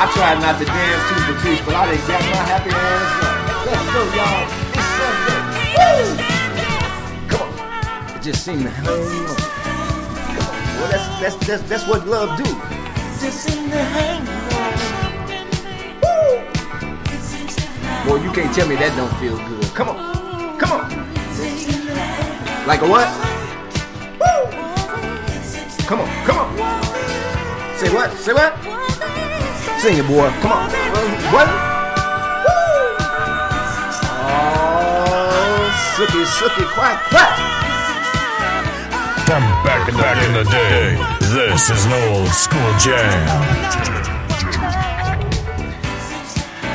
I 0.00 0.08
tried 0.16 0.40
not 0.40 0.58
to 0.58 0.64
dance 0.64 1.04
too, 1.12 1.20
Patrice, 1.28 1.60
but 1.66 1.74
I 1.74 1.92
done 1.92 2.08
got 2.08 2.24
my 2.24 2.40
happy 2.48 2.70
ass. 2.72 3.20
Let's 3.68 3.84
go, 3.92 4.00
y'all. 4.16 4.48
It's 4.72 4.88
Sunday. 4.96 6.24
Woo! 6.24 6.31
On. 8.22 8.24
Just 8.24 8.44
sing 8.44 8.62
the 8.62 8.70
honey. 8.70 8.86
Come 8.86 10.46
on. 10.46 10.62
Well, 10.78 10.90
that's, 10.90 11.20
that's, 11.20 11.46
that's, 11.46 11.62
that's 11.68 11.86
what 11.88 12.06
love 12.06 12.38
do. 12.38 12.44
Just 12.44 13.40
sing 13.40 13.68
the 13.68 13.82
hang 13.82 14.24
Boy, 18.06 18.22
you 18.22 18.32
can't 18.32 18.54
tell 18.54 18.68
me 18.68 18.76
that 18.76 18.94
don't 18.96 19.12
feel 19.18 19.36
good. 19.36 19.64
Come 19.74 19.88
on. 19.88 20.58
Come 20.58 20.72
on. 20.72 20.90
Like 22.66 22.82
a 22.82 22.88
what? 22.88 23.08
Come 25.86 26.00
on. 26.00 26.08
Come 26.24 26.38
on. 26.38 26.56
Say 27.76 27.92
what? 27.92 28.12
Say 28.12 28.32
what? 28.32 28.54
Sing 29.80 29.98
it, 29.98 30.06
boy. 30.06 30.30
Come 30.42 30.52
on. 30.52 30.70
What? 31.34 31.48
Oh, 34.14 35.70
sookie, 35.96 36.24
sookie, 36.24 36.66
quack, 36.74 37.02
quack. 37.10 37.51
From 39.32 39.40
back 39.64 39.88
in, 39.88 39.94
back 39.94 40.28
in 40.28 40.34
the 40.34 40.44
day, 40.44 40.94
this 41.32 41.70
is 41.70 41.86
an 41.86 41.92
old 42.12 42.28
school 42.28 42.60
jam. 42.78 43.26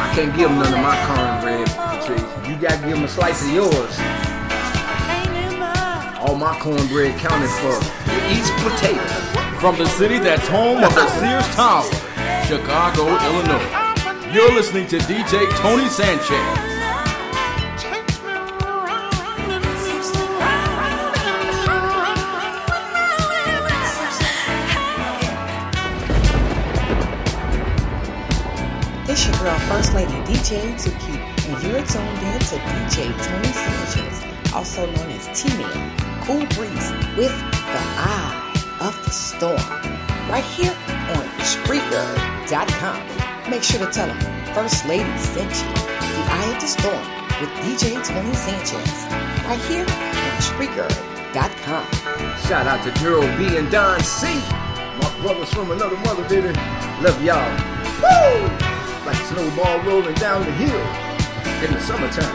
I 0.02 0.12
can't 0.16 0.36
give 0.36 0.50
him 0.50 0.58
none 0.58 0.74
of 0.74 0.82
my 0.82 0.98
cornbread. 1.06 1.70
You 2.50 2.58
gotta 2.60 2.80
give 2.84 2.98
him 2.98 3.04
a 3.04 3.08
slice 3.08 3.44
of 3.44 3.52
yours. 3.54 4.00
All 6.18 6.36
my 6.36 6.58
cornbread 6.60 7.20
counted 7.20 7.54
for. 7.62 7.78
Eats 8.34 8.50
potato. 8.64 9.06
From 9.60 9.78
the 9.78 9.86
city 9.86 10.18
that's 10.18 10.48
home 10.48 10.84
of 10.84 10.96
the 10.96 11.08
Sears 11.10 11.48
Tower, 11.54 11.86
Chicago, 12.48 13.06
Illinois. 13.24 14.34
You're 14.34 14.52
listening 14.52 14.88
to 14.88 14.98
DJ 14.98 15.48
Tony 15.62 15.88
Sanchez. 15.90 16.67
First 29.68 29.92
Lady 29.94 30.14
DJ 30.24 30.74
Tuki, 30.80 31.20
and 31.50 31.62
you're 31.62 31.84
tuned 31.86 32.22
in 32.24 32.40
to 32.40 32.56
DJ 32.56 33.12
Tony 33.22 33.52
Sanchez, 33.52 34.24
also 34.54 34.86
known 34.86 35.12
as 35.12 35.28
T-Man, 35.40 35.92
Cool 36.24 36.46
Breeze 36.56 36.90
with 37.18 37.36
the 37.36 37.82
Eye 38.00 38.54
of 38.80 38.96
the 39.04 39.12
Storm, 39.12 39.60
right 40.30 40.46
here 40.56 40.72
on 40.72 41.28
Spreaker.com. 41.44 42.98
Make 43.52 43.62
sure 43.62 43.86
to 43.86 43.92
tell 43.92 44.08
them 44.08 44.18
First 44.56 44.86
Lady 44.86 45.18
sent 45.18 45.52
you 45.52 45.74
the 45.74 46.24
Eye 46.32 46.54
of 46.56 46.62
the 46.62 46.68
Storm 46.68 47.06
with 47.42 47.50
DJ 47.60 48.02
Tony 48.08 48.34
Sanchez, 48.36 49.06
right 49.44 49.60
here 49.68 49.82
on 49.82 50.38
Spreaker.com. 50.40 51.86
Shout 52.48 52.68
out 52.68 52.82
to 52.86 52.92
Daryl 53.02 53.28
B 53.38 53.58
and 53.58 53.70
Don 53.70 54.00
C. 54.00 54.28
My 55.02 55.10
brothers 55.22 55.52
from 55.54 55.72
another 55.72 55.98
mother, 55.98 56.24
baby. 56.30 56.54
Love 57.04 57.22
y'all. 57.22 57.52
Woo! 58.02 58.77
Like 59.08 59.16
a 59.16 59.26
snowball 59.28 59.80
rolling 59.84 60.16
down 60.16 60.44
the 60.44 60.52
hill 60.52 60.84
in 61.64 61.74
the 61.74 61.80
summertime. 61.80 62.28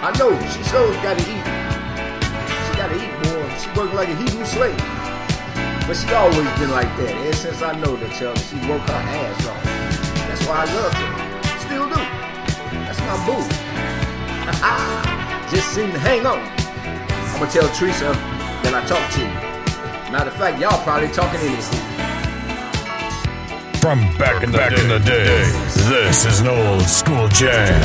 I 0.00 0.10
know 0.18 0.32
she 0.48 0.62
so's 0.64 0.96
gotta 1.04 1.20
eat. 1.20 1.44
She 2.64 2.72
gotta 2.80 2.96
eat 2.96 3.12
more. 3.28 3.44
She 3.60 3.68
work 3.78 3.92
like 3.92 4.08
a 4.08 4.16
Hebrew 4.16 4.46
slave. 4.46 4.78
But 5.86 5.98
she 6.00 6.08
always 6.14 6.48
been 6.58 6.70
like 6.70 6.88
that. 6.96 7.12
Ever 7.12 7.36
since 7.36 7.60
I 7.60 7.78
know 7.78 7.94
that, 7.94 8.08
Chuck, 8.16 8.38
she 8.48 8.56
work 8.66 8.80
her 8.88 8.96
ass 8.96 9.46
off. 9.46 9.62
That's 10.28 10.46
why 10.48 10.64
I 10.64 10.74
love 10.74 10.94
her. 10.94 11.12
Still 11.60 11.86
do. 11.92 12.00
That's 12.88 13.00
my 13.04 13.20
boo. 13.28 13.44
Just 15.54 15.74
seem 15.74 15.92
to 15.92 15.98
hang 15.98 16.24
on. 16.24 16.40
I'm 16.40 17.38
gonna 17.38 17.50
tell 17.50 17.68
Teresa 17.74 18.16
that 18.64 18.72
I 18.72 18.82
talked 18.88 19.12
to 19.12 19.20
you. 19.20 19.28
Matter 20.10 20.30
of 20.30 20.36
fact, 20.36 20.58
y'all 20.58 20.82
probably 20.84 21.08
talking 21.08 21.40
anything. 21.40 21.85
From 23.86 24.00
back 24.18 24.42
in, 24.42 24.50
back 24.50 24.72
in 24.72 24.88
the 24.88 24.98
day, 24.98 25.48
this 25.88 26.24
is 26.24 26.40
an 26.40 26.48
old 26.48 26.82
school 26.82 27.28
jam. 27.28 27.80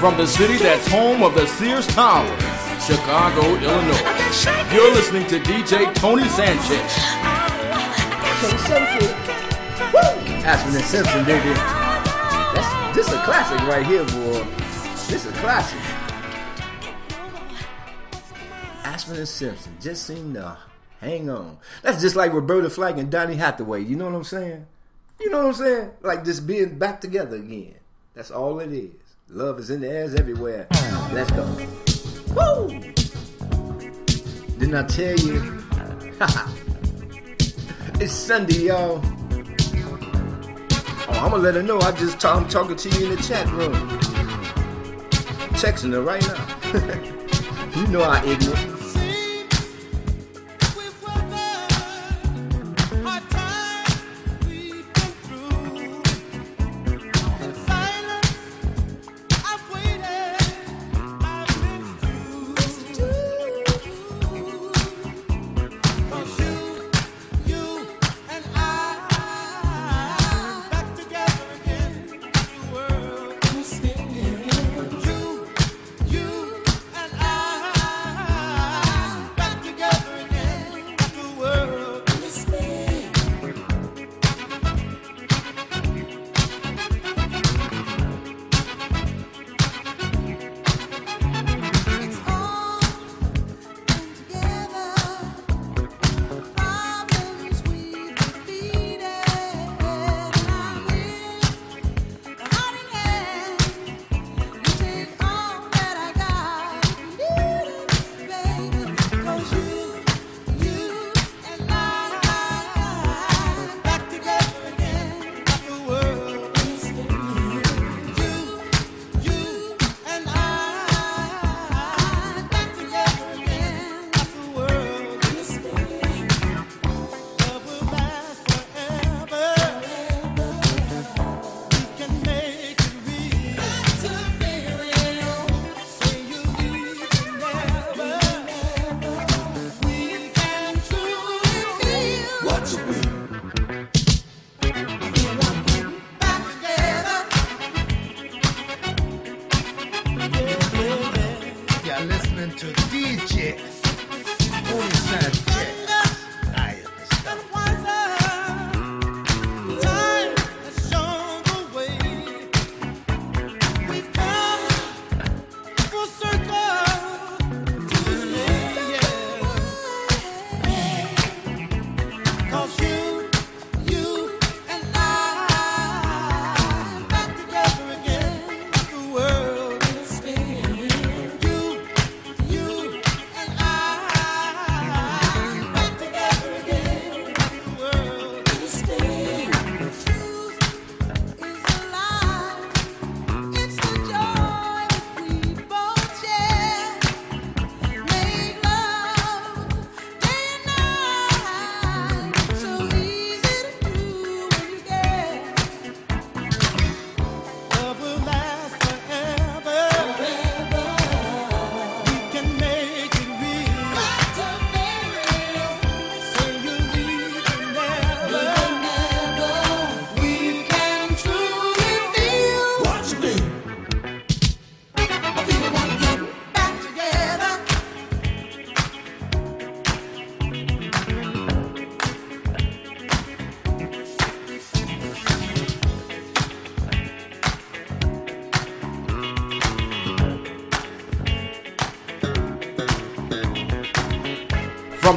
From 0.00 0.16
the 0.16 0.26
city 0.26 0.56
that's 0.56 0.88
home 0.88 1.22
of 1.22 1.34
the 1.34 1.46
Sears 1.46 1.86
Tower, 1.88 2.24
Chicago, 2.80 3.42
Illinois. 3.56 4.72
You're 4.72 4.94
listening 4.94 5.26
to 5.26 5.38
DJ 5.38 5.94
Tony 5.96 6.26
Sanchez. 6.30 7.26
Ashford 10.46 10.76
and 10.76 10.84
Simpson, 10.84 11.24
baby. 11.24 11.54
That's 12.54 12.94
this 12.94 13.12
a 13.12 13.20
classic 13.24 13.58
right 13.66 13.84
here, 13.84 14.04
boy. 14.04 14.44
This 15.08 15.24
is 15.24 15.26
a 15.26 15.32
classic. 15.40 15.80
Ashford 18.84 19.16
and 19.16 19.26
Simpson 19.26 19.76
just 19.80 20.06
seem 20.06 20.34
to 20.34 20.56
hang 21.00 21.28
on. 21.28 21.58
That's 21.82 22.00
just 22.00 22.14
like 22.14 22.32
Roberta 22.32 22.70
Flack 22.70 22.96
and 22.96 23.10
Donny 23.10 23.34
Hathaway. 23.34 23.82
You 23.82 23.96
know 23.96 24.04
what 24.04 24.14
I'm 24.14 24.22
saying? 24.22 24.64
You 25.18 25.30
know 25.30 25.38
what 25.38 25.46
I'm 25.46 25.54
saying? 25.54 25.90
Like 26.02 26.24
just 26.24 26.46
being 26.46 26.78
back 26.78 27.00
together 27.00 27.38
again. 27.38 27.74
That's 28.14 28.30
all 28.30 28.60
it 28.60 28.72
is. 28.72 28.92
Love 29.28 29.58
is 29.58 29.70
in 29.70 29.80
the 29.80 29.88
air 29.88 30.04
everywhere. 30.16 30.68
Let's 31.10 31.32
go. 31.32 31.44
Woo! 32.36 32.68
Didn't 34.60 34.76
I 34.76 34.84
tell 34.86 35.18
you? 35.18 35.64
it's 38.00 38.12
Sunday, 38.12 38.66
y'all. 38.66 39.02
I'm 41.18 41.30
gonna 41.30 41.42
let 41.42 41.54
her 41.54 41.62
know. 41.62 41.80
I 41.80 41.92
just 41.92 42.24
I'm 42.24 42.48
talking 42.48 42.76
to 42.76 42.88
you 42.90 43.10
in 43.10 43.16
the 43.16 43.22
chat 43.22 43.50
room. 43.52 43.72
Texting 45.56 45.92
her 45.92 46.02
right 46.02 46.22
now. 46.26 47.80
you 47.80 47.86
know 47.88 48.02
I 48.02 48.24
ignorant. 48.24 48.75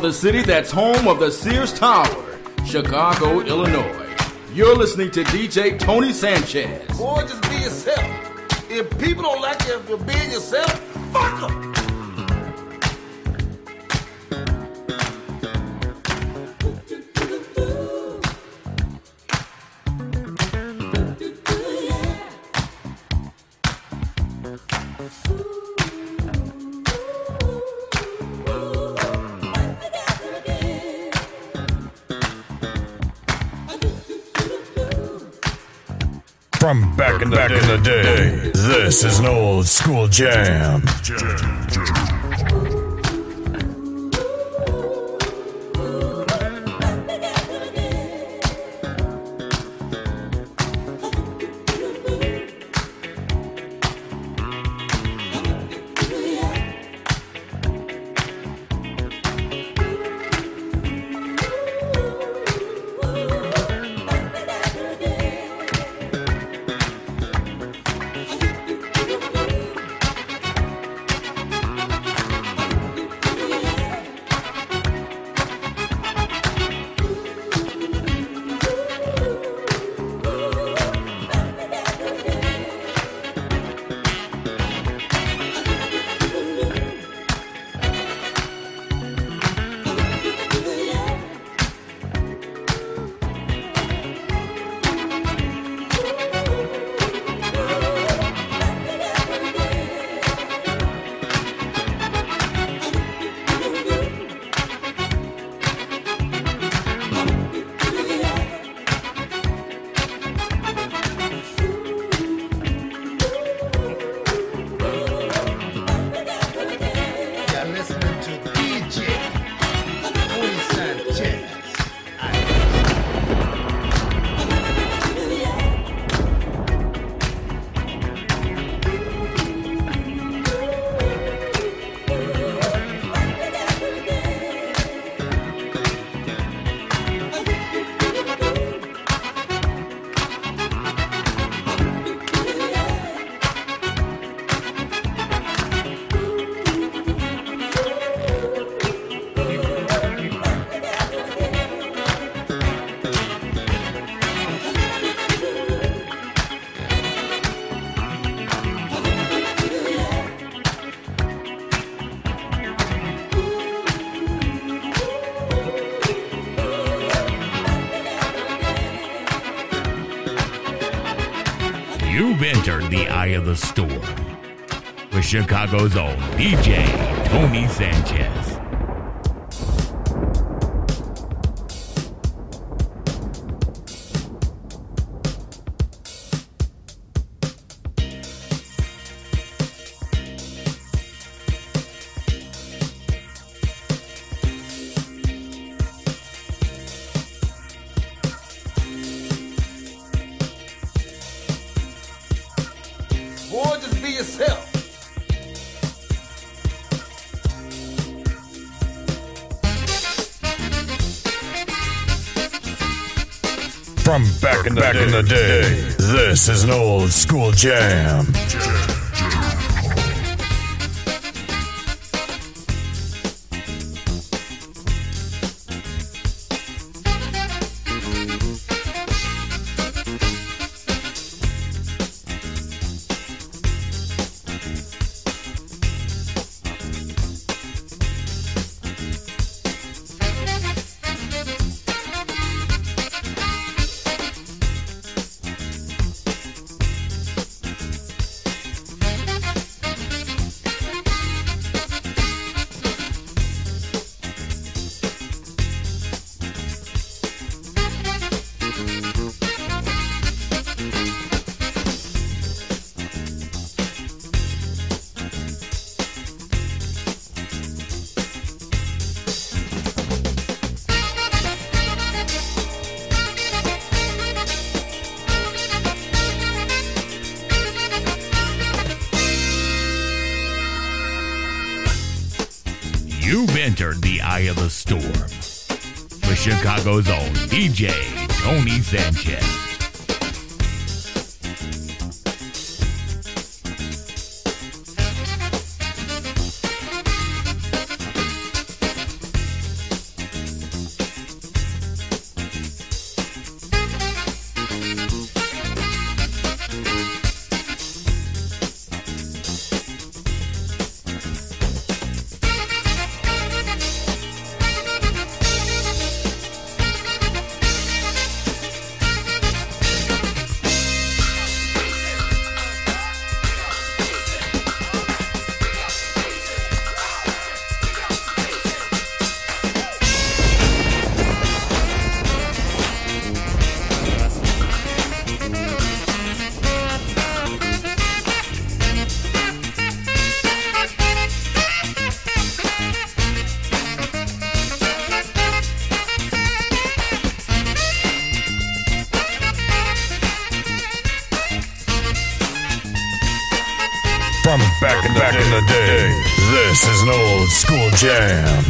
The 0.09 0.13
city 0.13 0.41
that's 0.41 0.71
home 0.71 1.07
of 1.07 1.19
the 1.19 1.31
Sears 1.31 1.71
Tower, 1.71 2.25
Chicago, 2.65 3.41
Illinois. 3.41 4.07
You're 4.55 4.75
listening 4.75 5.11
to 5.11 5.23
DJ 5.25 5.77
Tony 5.77 6.13
Sanchez. 6.13 6.97
Boy, 6.97 7.21
just 7.27 7.43
be 7.43 7.57
yourself. 7.57 8.71
If 8.71 8.89
people 8.97 9.21
don't 9.21 9.39
like 9.39 9.63
you 9.67 9.77
for 9.81 9.97
being 9.97 10.31
yourself, 10.31 10.88
From 36.69 36.95
back 36.95 37.23
in 37.23 37.31
the, 37.31 37.35
back 37.35 37.49
in 37.49 37.67
the 37.67 37.79
day, 37.79 38.51
this 38.53 39.03
is 39.03 39.17
an 39.17 39.25
old 39.25 39.65
school 39.65 40.07
jam. 40.07 40.83
You're 41.03 41.58
You've 172.19 172.43
entered 172.43 172.91
the 172.91 173.07
eye 173.07 173.27
of 173.27 173.45
the 173.45 173.55
storm 173.55 173.87
with 175.13 175.23
Chicago's 175.23 175.95
own 175.95 176.17
DJ 176.35 176.85
Tony 177.29 177.65
Sanchez. 177.69 178.38
The, 215.21 215.27
day, 215.27 215.95
this 215.97 216.47
is 216.47 216.63
an 216.63 216.69
old 216.69 217.11
school 217.11 217.51
jam. 217.51 218.25
You've 218.27 218.88
DJ 287.69 287.93
Tony 288.41 288.81
Sanchez. 288.81 289.58
Jam. 357.99 358.63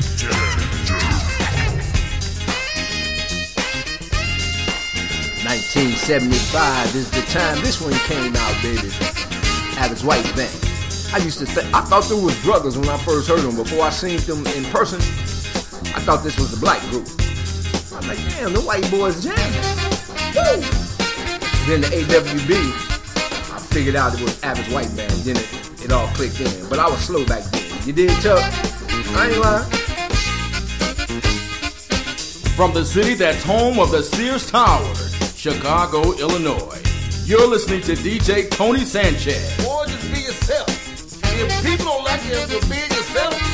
Nineteen 5.45 5.91
seventy-five 5.91 6.95
is 6.95 7.11
the 7.11 7.21
time 7.29 7.61
this 7.61 7.79
one 7.79 7.93
came 8.09 8.35
out, 8.35 8.61
baby. 8.63 8.89
Average 9.77 10.03
White 10.03 10.35
Band. 10.35 10.49
I 11.13 11.19
used 11.23 11.37
to 11.39 11.45
think 11.45 11.71
I 11.75 11.81
thought 11.81 12.09
they 12.09 12.15
was 12.15 12.41
brothers 12.41 12.75
when 12.75 12.89
I 12.89 12.97
first 12.97 13.27
heard 13.27 13.41
them. 13.41 13.55
Before 13.55 13.83
I 13.83 13.91
seen 13.91 14.17
them 14.21 14.47
in 14.47 14.63
person, 14.71 14.97
I 15.93 16.01
thought 16.01 16.23
this 16.23 16.39
was 16.39 16.57
a 16.57 16.59
black 16.59 16.81
group. 16.89 17.07
I'm 17.93 18.07
like, 18.07 18.17
damn, 18.33 18.53
the 18.53 18.61
white 18.61 18.89
boys 18.89 19.23
jamming. 19.23 19.61
Woo! 20.33 20.57
Then 21.67 21.81
the 21.81 21.89
AWB, 22.01 22.51
I 23.53 23.59
figured 23.59 23.95
out 23.95 24.15
it 24.15 24.21
was 24.21 24.41
Average 24.41 24.73
White 24.73 24.95
Band. 24.97 25.11
Then 25.21 25.37
it, 25.37 25.85
it 25.85 25.91
all 25.91 26.07
clicked 26.15 26.41
in. 26.41 26.67
But 26.67 26.79
I 26.79 26.89
was 26.89 26.99
slow 27.01 27.23
back 27.27 27.43
then. 27.51 27.63
You 27.85 27.93
did, 27.93 28.09
Chuck? 28.21 28.68
I 29.15 29.29
ain't 29.29 29.39
lying. 29.39 29.69
From 32.55 32.73
the 32.73 32.83
city 32.83 33.13
that's 33.15 33.43
home 33.43 33.79
of 33.79 33.91
the 33.91 34.03
Sears 34.03 34.49
Tower, 34.51 34.93
Chicago, 35.35 36.13
Illinois. 36.17 36.81
You're 37.25 37.47
listening 37.47 37.81
to 37.81 37.93
DJ 37.93 38.49
Tony 38.49 38.85
Sanchez. 38.85 39.55
Boy, 39.63 39.85
just 39.87 40.13
be 40.13 40.21
yourself. 40.21 40.69
If 41.23 41.65
people 41.65 41.85
don't 41.85 42.03
like 42.03 42.23
you, 42.25 42.33
if 42.33 42.51
you're 42.51 42.61
being 42.69 42.89
yourself, 42.91 43.48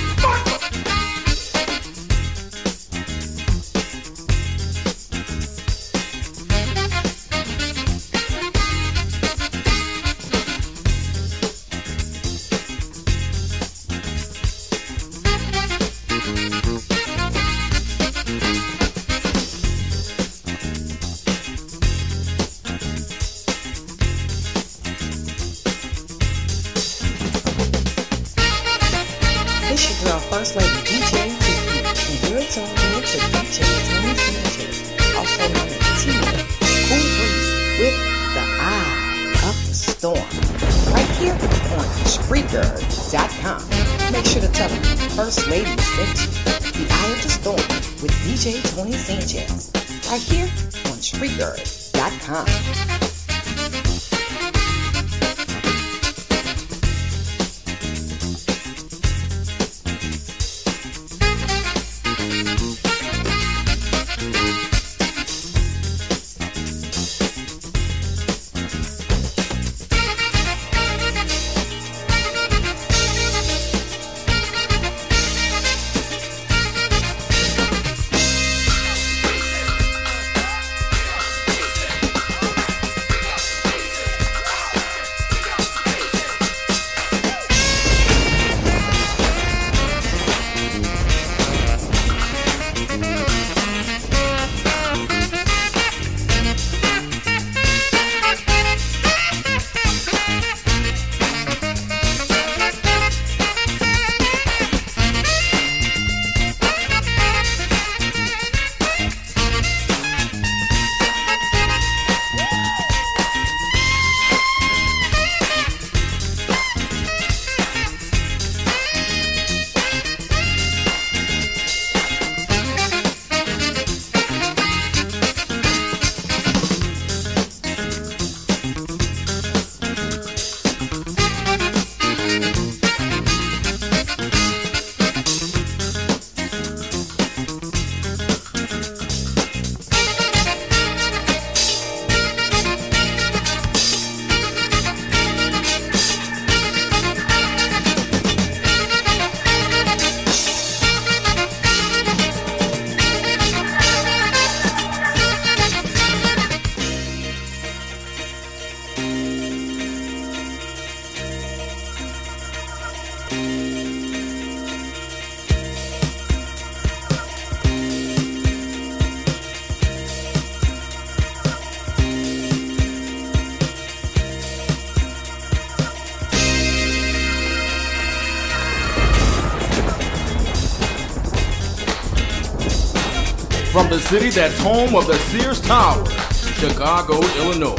city 184.06 184.30
that's 184.30 184.60
home 184.60 184.95
of 184.95 185.07
the 185.07 185.15
Sears 185.15 185.60
Tower, 185.60 186.06
Chicago, 186.32 187.19
Illinois. 187.38 187.76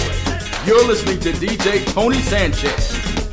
You're 0.66 0.84
listening 0.84 1.20
to 1.20 1.30
DJ 1.30 1.86
Tony 1.92 2.20
Sanchez. 2.20 3.25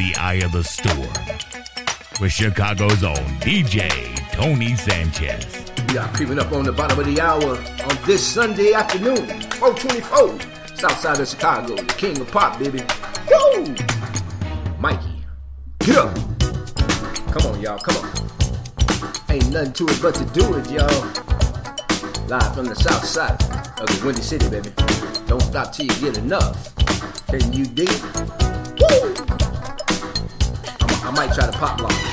The 0.00 0.16
eye 0.16 0.40
of 0.42 0.52
the 0.52 0.64
storm 0.64 0.96
with 2.22 2.32
Chicago's 2.32 3.04
own 3.04 3.22
DJ 3.44 3.90
Tony 4.32 4.74
Sanchez. 4.74 5.44
We 5.90 5.98
are 5.98 6.08
creeping 6.14 6.38
up 6.38 6.52
on 6.52 6.64
the 6.64 6.72
bottom 6.72 6.98
of 6.98 7.04
the 7.04 7.20
hour 7.20 7.58
on 7.58 8.06
this 8.06 8.26
Sunday 8.26 8.72
afternoon, 8.72 9.26
424, 9.60 10.40
south 10.74 10.98
side 11.00 11.20
of 11.20 11.28
Chicago, 11.28 11.76
the 11.76 11.84
king 11.98 12.18
of 12.18 12.30
pop, 12.30 12.58
baby. 12.58 12.80
Woo! 13.28 13.76
Mikey, 14.78 15.22
get 15.80 15.98
up. 15.98 16.14
Come 17.34 17.52
on, 17.52 17.60
y'all, 17.60 17.78
come 17.78 18.02
on. 18.02 18.10
Ain't 19.28 19.50
nothing 19.50 19.74
to 19.74 19.86
it 19.86 19.98
but 20.00 20.14
to 20.14 20.24
do 20.32 20.54
it, 20.54 20.70
y'all. 20.70 21.04
Live 22.26 22.54
from 22.54 22.64
the 22.64 22.74
south 22.74 23.04
side 23.04 23.38
of 23.78 23.86
the 23.86 24.02
Windy 24.02 24.22
City, 24.22 24.48
baby. 24.48 24.70
Don't 25.26 25.42
stop 25.42 25.74
till 25.74 25.84
you 25.84 26.00
get 26.00 26.16
enough. 26.16 26.74
Can 27.26 27.52
you 27.52 27.66
dig 27.66 27.90
it? 27.90 28.39
Might 31.20 31.34
try 31.34 31.50
to 31.50 31.52
pop 31.52 31.78
lock. 31.82 32.09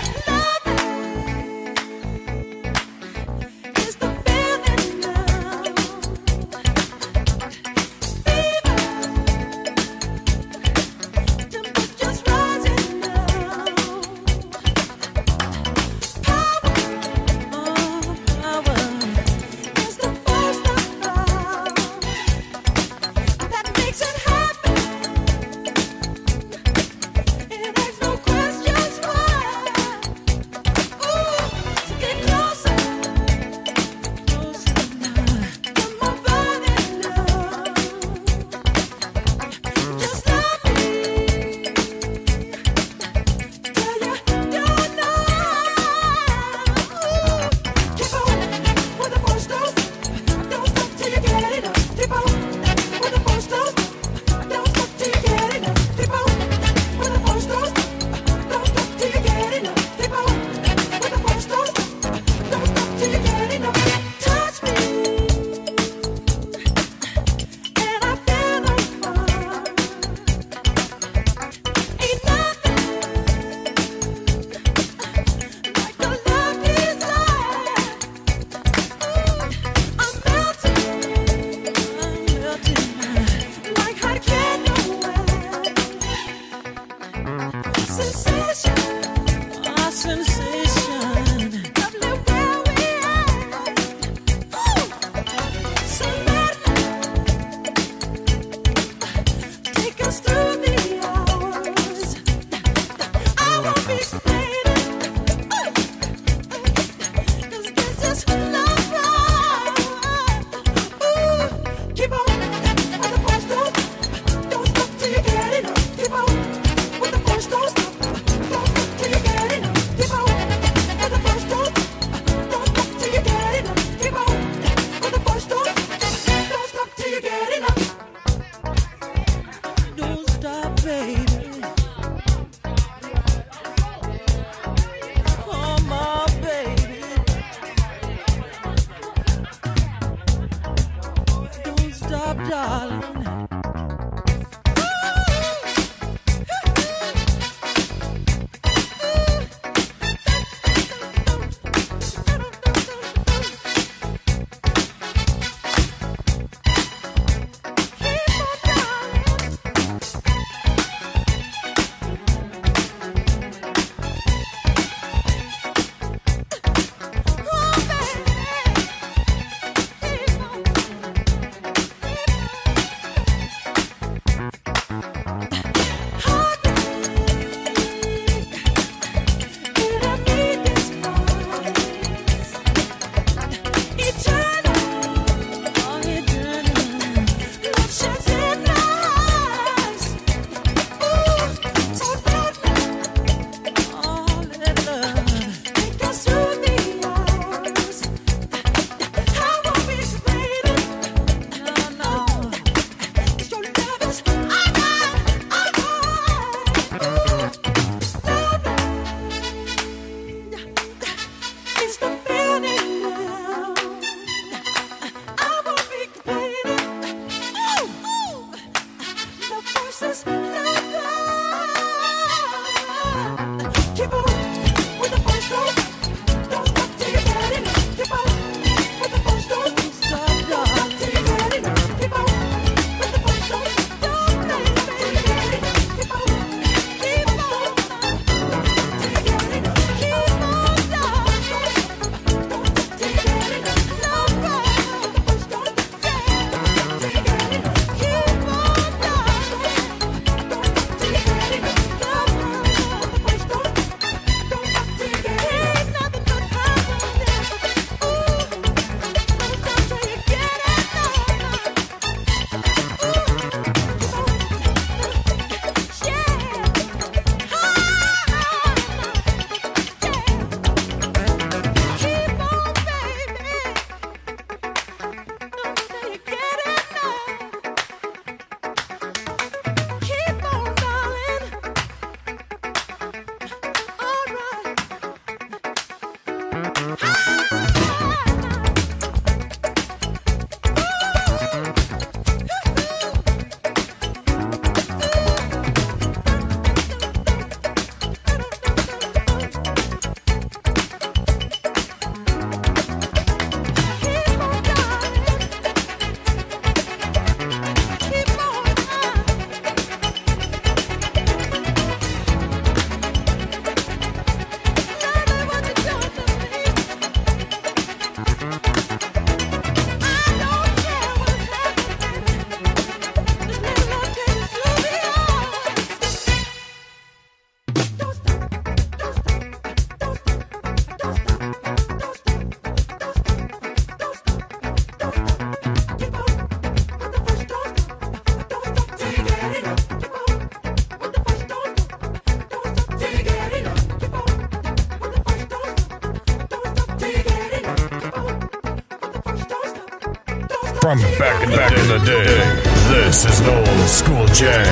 From 350.88 351.00
back 351.20 351.44
in, 351.44 351.50
back 351.50 351.72
in 351.74 351.88
the 351.90 352.00
day, 352.06 352.62
this 352.88 353.26
is 353.26 353.42
an 353.42 353.50
old 353.50 353.90
school 353.90 354.26
jam. 354.28 354.64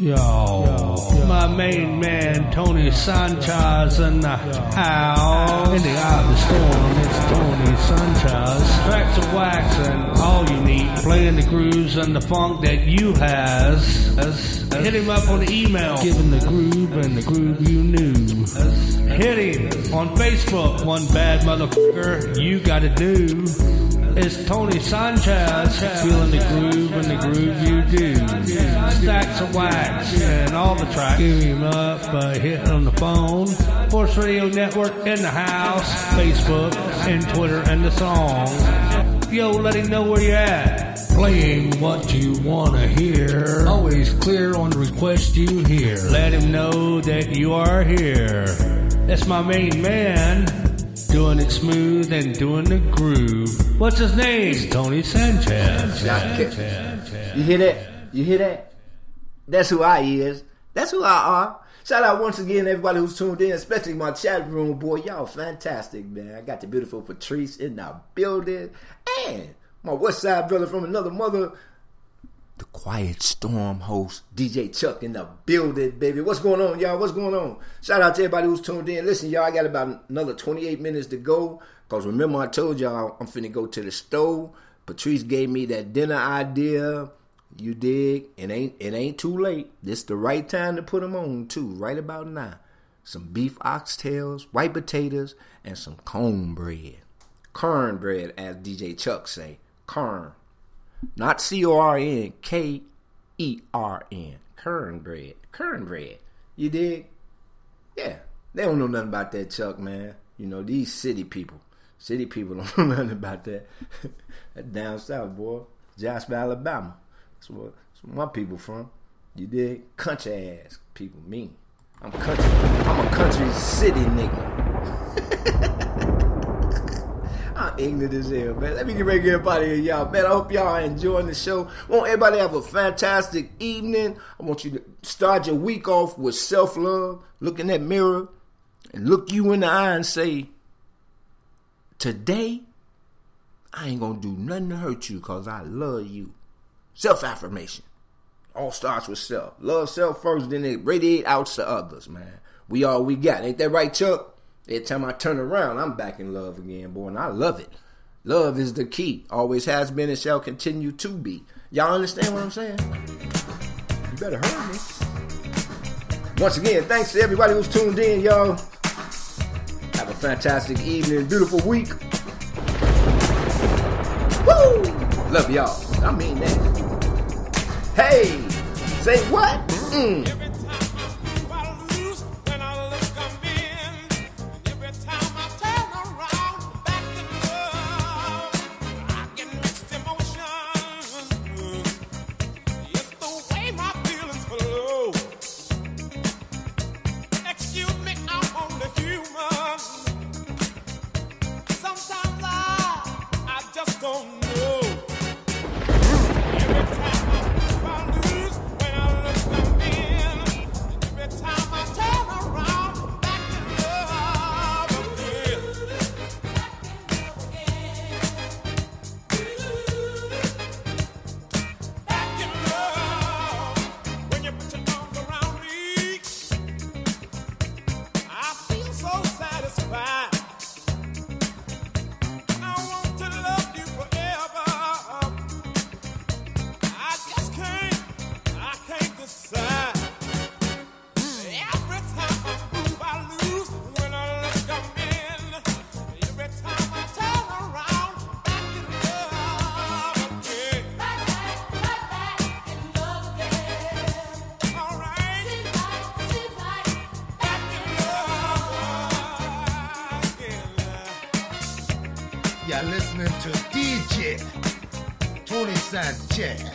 Yo, 0.00 1.26
my 1.28 1.46
main 1.46 2.00
man 2.00 2.15
Tony 2.56 2.90
Sanchez 2.90 4.00
in 4.00 4.20
the 4.20 4.34
house. 4.34 5.76
In 5.76 5.82
the 5.82 5.90
eye 5.90 6.22
of 6.22 6.28
the 6.30 6.36
storm, 6.36 6.96
it's 7.04 7.18
Tony 7.30 7.76
Sanchez. 7.76 8.62
Tracks 8.86 9.18
of 9.18 9.34
wax 9.34 9.76
and 9.80 10.18
all 10.20 10.48
you 10.48 10.64
need. 10.64 10.88
Playing 11.00 11.36
the 11.36 11.42
grooves 11.42 11.98
and 11.98 12.16
the 12.16 12.20
funk 12.22 12.62
that 12.62 12.86
you 12.86 13.12
has. 13.12 14.06
Hit 14.72 14.94
him 14.94 15.10
up 15.10 15.28
on 15.28 15.40
the 15.40 15.52
email, 15.52 16.02
giving 16.02 16.30
the 16.30 16.46
groove 16.46 16.96
and 16.96 17.18
the 17.18 17.22
groove 17.30 17.68
you 17.68 17.82
knew. 17.82 18.14
Hit 19.14 19.36
him 19.36 19.92
on 19.92 20.16
Facebook, 20.16 20.82
one 20.86 21.06
bad 21.08 21.42
motherfucker 21.42 22.42
you 22.42 22.58
gotta 22.60 22.88
do. 22.88 23.44
It's 24.18 24.42
Tony 24.46 24.80
Sanchez, 24.80 25.78
feeling 26.02 26.30
the 26.30 26.38
groove 26.48 26.92
and 26.92 27.04
the 27.04 27.16
groove 27.26 27.62
you 27.68 27.98
do. 27.98 28.14
Stacks 29.02 29.42
of 29.42 29.54
wax 29.54 30.22
and 30.22 30.54
all 30.54 30.74
the 30.74 30.86
tracks. 30.86 31.18
Give 31.18 31.38
him 31.42 31.62
up, 31.62 32.02
uh, 32.14 32.30
hit 32.38 32.66
on 32.70 32.84
the 32.84 32.92
phone. 32.92 33.46
Force 33.90 34.16
Radio 34.16 34.48
Network 34.48 34.94
in 35.06 35.20
the 35.20 35.28
house, 35.28 36.14
Facebook 36.14 36.74
and 37.06 37.28
Twitter 37.34 37.62
and 37.68 37.84
the 37.84 37.90
song. 37.90 38.48
Yo, 39.30 39.50
let 39.50 39.74
him 39.74 39.88
know 39.88 40.10
where 40.10 40.22
you're 40.22 40.34
at. 40.34 40.98
Playing 41.10 41.78
what 41.78 42.14
you 42.14 42.40
wanna 42.40 42.88
hear. 42.88 43.66
Always 43.68 44.14
clear 44.14 44.56
on 44.56 44.70
the 44.70 44.78
request 44.78 45.36
you 45.36 45.62
hear. 45.64 45.98
Let 46.10 46.32
him 46.32 46.50
know 46.50 47.02
that 47.02 47.36
you 47.36 47.52
are 47.52 47.84
here. 47.84 48.46
That's 49.06 49.26
my 49.26 49.42
main 49.42 49.82
man. 49.82 50.65
Doing 51.16 51.38
it 51.38 51.50
smooth 51.50 52.12
and 52.12 52.38
doing 52.38 52.64
the 52.64 52.76
groove. 52.94 53.80
What's 53.80 53.96
his 53.96 54.14
name? 54.14 54.68
Tony 54.68 55.02
Sanchez. 55.02 56.02
You 57.34 57.42
hear 57.42 57.56
that? 57.56 57.88
You 58.12 58.22
hear 58.22 58.36
that? 58.36 58.74
That's 59.48 59.70
who 59.70 59.82
I 59.82 60.00
is. 60.00 60.44
That's 60.74 60.90
who 60.90 61.02
I 61.02 61.14
are. 61.14 61.60
Shout 61.86 62.02
out 62.02 62.20
once 62.20 62.38
again 62.38 62.68
everybody 62.68 62.98
who's 62.98 63.16
tuned 63.16 63.40
in, 63.40 63.52
especially 63.52 63.94
my 63.94 64.10
chat 64.10 64.46
room 64.50 64.78
boy. 64.78 64.96
Y'all 64.96 65.24
fantastic, 65.24 66.04
man. 66.04 66.34
I 66.34 66.42
got 66.42 66.60
the 66.60 66.66
beautiful 66.66 67.00
Patrice 67.00 67.56
in 67.56 67.76
the 67.76 67.96
building. 68.14 68.68
And 69.26 69.54
my 69.84 69.94
West 69.94 70.20
Side 70.20 70.50
brother 70.50 70.66
from 70.66 70.84
another 70.84 71.10
mother, 71.10 71.52
the 72.58 72.64
Quiet 72.66 73.22
Storm 73.22 73.80
host, 73.80 74.22
DJ 74.34 74.74
Chuck 74.76 75.02
in 75.02 75.12
the 75.12 75.28
building, 75.44 75.90
baby. 75.98 76.20
What's 76.20 76.40
going 76.40 76.60
on, 76.60 76.78
y'all? 76.80 76.98
What's 76.98 77.12
going 77.12 77.34
on? 77.34 77.58
Shout 77.82 78.00
out 78.00 78.14
to 78.14 78.22
everybody 78.22 78.46
who's 78.46 78.60
tuned 78.60 78.88
in. 78.88 79.04
Listen, 79.04 79.30
y'all, 79.30 79.44
I 79.44 79.50
got 79.50 79.66
about 79.66 80.04
another 80.08 80.34
28 80.34 80.80
minutes 80.80 81.08
to 81.08 81.16
go. 81.16 81.60
Because 81.88 82.06
remember, 82.06 82.38
I 82.38 82.46
told 82.46 82.80
y'all 82.80 83.16
I'm 83.20 83.26
finna 83.26 83.52
go 83.52 83.66
to 83.66 83.82
the 83.82 83.92
stove. 83.92 84.50
Patrice 84.86 85.22
gave 85.22 85.50
me 85.50 85.66
that 85.66 85.92
dinner 85.92 86.16
idea. 86.16 87.10
You 87.58 87.74
dig? 87.74 88.26
It 88.36 88.50
ain't 88.50 88.74
it 88.80 88.94
ain't 88.94 89.18
too 89.18 89.36
late. 89.36 89.70
This 89.82 90.02
the 90.02 90.16
right 90.16 90.48
time 90.48 90.76
to 90.76 90.82
put 90.82 91.02
them 91.02 91.14
on 91.14 91.48
too. 91.48 91.68
Right 91.68 91.98
about 91.98 92.26
now. 92.26 92.54
Some 93.04 93.28
beef 93.32 93.58
oxtails, 93.60 94.46
white 94.50 94.72
potatoes, 94.72 95.34
and 95.64 95.78
some 95.78 95.96
cornbread. 96.04 96.98
Cornbread, 97.52 98.34
as 98.36 98.56
DJ 98.56 98.98
Chuck 98.98 99.28
say. 99.28 99.58
Corn. 99.86 100.32
Not 101.16 101.40
C 101.40 101.64
O 101.64 101.78
R 101.78 101.96
N, 101.96 102.32
K 102.42 102.82
E 103.38 103.60
R 103.72 104.04
N. 104.10 104.36
Cornbread. 104.62 105.34
Cornbread. 105.52 106.18
You 106.56 106.70
dig? 106.70 107.06
Yeah. 107.96 108.16
They 108.54 108.62
don't 108.64 108.78
know 108.78 108.86
nothing 108.86 109.08
about 109.08 109.32
that, 109.32 109.50
Chuck, 109.50 109.78
man. 109.78 110.14
You 110.38 110.46
know, 110.46 110.62
these 110.62 110.92
city 110.92 111.24
people. 111.24 111.60
City 111.98 112.26
people 112.26 112.54
don't 112.76 112.78
know 112.78 112.84
nothing 112.86 113.12
about 113.12 113.44
that. 113.44 113.68
that 114.54 114.72
down 114.72 114.98
south, 114.98 115.36
boy. 115.36 115.60
Jasper, 115.98 116.34
Alabama. 116.34 116.96
That's 117.34 117.50
where, 117.50 117.70
that's 117.70 118.02
where 118.02 118.26
my 118.26 118.32
people 118.32 118.58
from. 118.58 118.90
You 119.34 119.46
dig? 119.46 119.96
Country 119.96 120.60
ass 120.64 120.78
people, 120.94 121.20
me. 121.26 121.50
I'm 122.02 122.12
country. 122.12 122.44
I'm 122.44 123.06
a 123.06 123.10
country 123.10 123.50
city 123.52 124.00
nigga. 124.00 125.72
Ignorant 127.78 128.14
as 128.14 128.30
hell, 128.30 128.54
man. 128.54 128.74
Let 128.74 128.86
me 128.86 128.94
get 128.94 129.04
ready 129.04 129.20
to 129.20 129.24
get 129.24 129.46
out 129.46 129.60
of 129.60 129.66
here, 129.66 129.74
y'all. 129.76 130.10
Man, 130.10 130.24
I 130.24 130.28
hope 130.28 130.50
y'all 130.50 130.68
are 130.68 130.80
enjoying 130.80 131.26
the 131.26 131.34
show. 131.34 131.68
I 131.88 131.92
want 131.92 132.06
everybody 132.06 132.38
have 132.38 132.54
a 132.54 132.62
fantastic 132.62 133.50
evening. 133.58 134.18
I 134.40 134.42
want 134.42 134.64
you 134.64 134.70
to 134.72 134.82
start 135.02 135.46
your 135.46 135.56
week 135.56 135.86
off 135.88 136.16
with 136.16 136.34
self 136.34 136.76
love. 136.76 137.22
Look 137.40 137.60
in 137.60 137.66
that 137.66 137.82
mirror 137.82 138.28
and 138.94 139.08
look 139.08 139.30
you 139.30 139.52
in 139.52 139.60
the 139.60 139.66
eye 139.66 139.94
and 139.94 140.06
say, 140.06 140.48
Today, 141.98 142.62
I 143.74 143.88
ain't 143.88 144.00
gonna 144.00 144.20
do 144.20 144.32
nothing 144.32 144.70
to 144.70 144.76
hurt 144.76 145.10
you 145.10 145.18
because 145.18 145.46
I 145.46 145.60
love 145.62 146.06
you. 146.06 146.32
Self 146.94 147.24
affirmation. 147.24 147.84
All 148.54 148.72
starts 148.72 149.06
with 149.06 149.18
self. 149.18 149.54
Love 149.60 149.90
self 149.90 150.22
first, 150.22 150.48
then 150.48 150.64
it 150.64 150.84
radiate 150.84 151.26
out 151.26 151.46
to 151.46 151.68
others, 151.68 152.08
man. 152.08 152.40
We 152.68 152.84
all 152.84 153.04
we 153.04 153.16
got. 153.16 153.44
Ain't 153.44 153.58
that 153.58 153.70
right, 153.70 153.92
Chuck? 153.92 154.35
Every 154.68 154.80
time 154.80 155.04
I 155.04 155.12
turn 155.12 155.38
around, 155.38 155.78
I'm 155.78 155.94
back 155.94 156.18
in 156.18 156.34
love 156.34 156.58
again, 156.58 156.90
boy, 156.90 157.08
and 157.08 157.18
I 157.18 157.28
love 157.28 157.60
it. 157.60 157.72
Love 158.24 158.58
is 158.58 158.74
the 158.74 158.84
key. 158.84 159.24
Always 159.30 159.64
has 159.66 159.92
been 159.92 160.08
and 160.08 160.18
shall 160.18 160.40
continue 160.40 160.90
to 160.90 161.08
be. 161.08 161.44
Y'all 161.70 161.94
understand 161.94 162.34
what 162.34 162.42
I'm 162.42 162.50
saying? 162.50 162.78
You 162.80 164.18
better 164.18 164.38
hurt 164.38 164.72
me. 164.72 164.78
Once 166.42 166.56
again, 166.56 166.82
thanks 166.84 167.12
to 167.12 167.20
everybody 167.20 167.52
who's 167.52 167.68
tuned 167.68 167.96
in, 168.00 168.20
y'all. 168.20 168.54
Have 169.94 170.08
a 170.08 170.14
fantastic 170.14 170.80
evening, 170.80 171.26
beautiful 171.26 171.60
week. 171.60 171.90
Woo! 174.44 174.82
Love 175.30 175.48
y'all. 175.48 176.04
I 176.04 176.10
mean 176.10 176.40
that. 176.40 177.92
Hey, 177.94 178.24
say 179.02 179.18
what? 179.30 179.64
Mm. 179.92 180.45
Sanchez. 266.36 266.65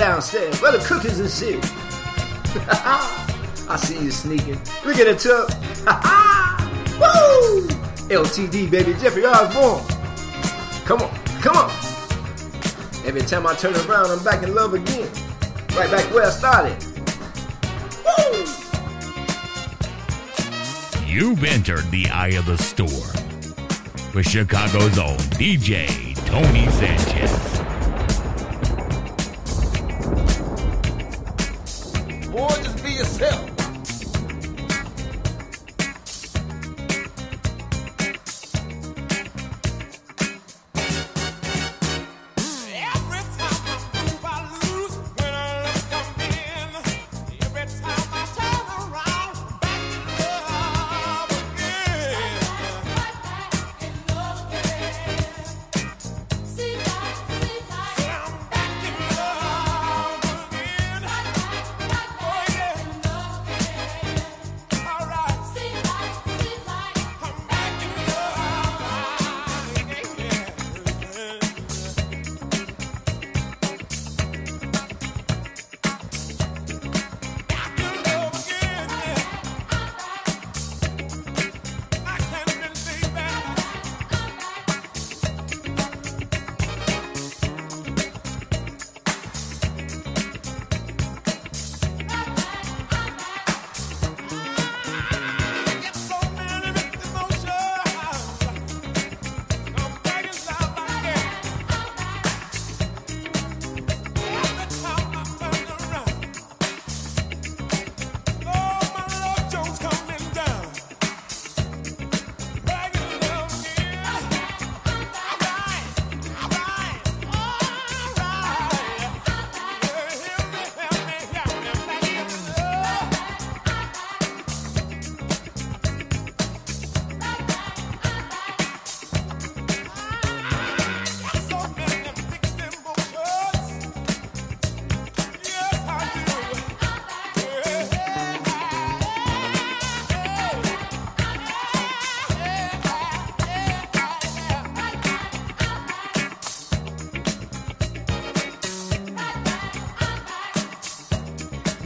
Downstairs. 0.00 0.58
Where 0.62 0.72
the 0.72 0.78
cookies 0.78 1.20
and 1.20 1.30
shit. 1.30 1.62
I 3.68 3.76
see 3.76 4.02
you 4.02 4.10
sneaking. 4.10 4.58
Look 4.82 4.96
at 4.96 5.06
the 5.06 5.14
tub. 5.14 5.50
Woo! 7.00 7.68
LTD, 8.08 8.70
baby. 8.70 8.94
Jeffrey 8.94 9.26
Osborne. 9.26 9.84
Come 10.86 11.02
on. 11.02 11.14
Come 11.42 11.54
on. 11.54 11.70
Every 13.04 13.20
time 13.20 13.46
I 13.46 13.54
turn 13.54 13.74
around, 13.74 14.10
I'm 14.10 14.24
back 14.24 14.42
in 14.42 14.54
love 14.54 14.72
again. 14.72 15.06
Right 15.76 15.90
back 15.90 16.10
where 16.14 16.26
I 16.26 16.30
started. 16.30 16.82
Woo! 18.06 18.46
You've 21.04 21.44
entered 21.44 21.90
the 21.90 22.08
eye 22.08 22.38
of 22.38 22.46
the 22.46 22.56
storm 22.56 22.90
with 24.14 24.26
Chicago's 24.26 24.98
own 24.98 25.18
DJ 25.36 26.16
Tony 26.24 26.70
Sanchez. 26.70 27.59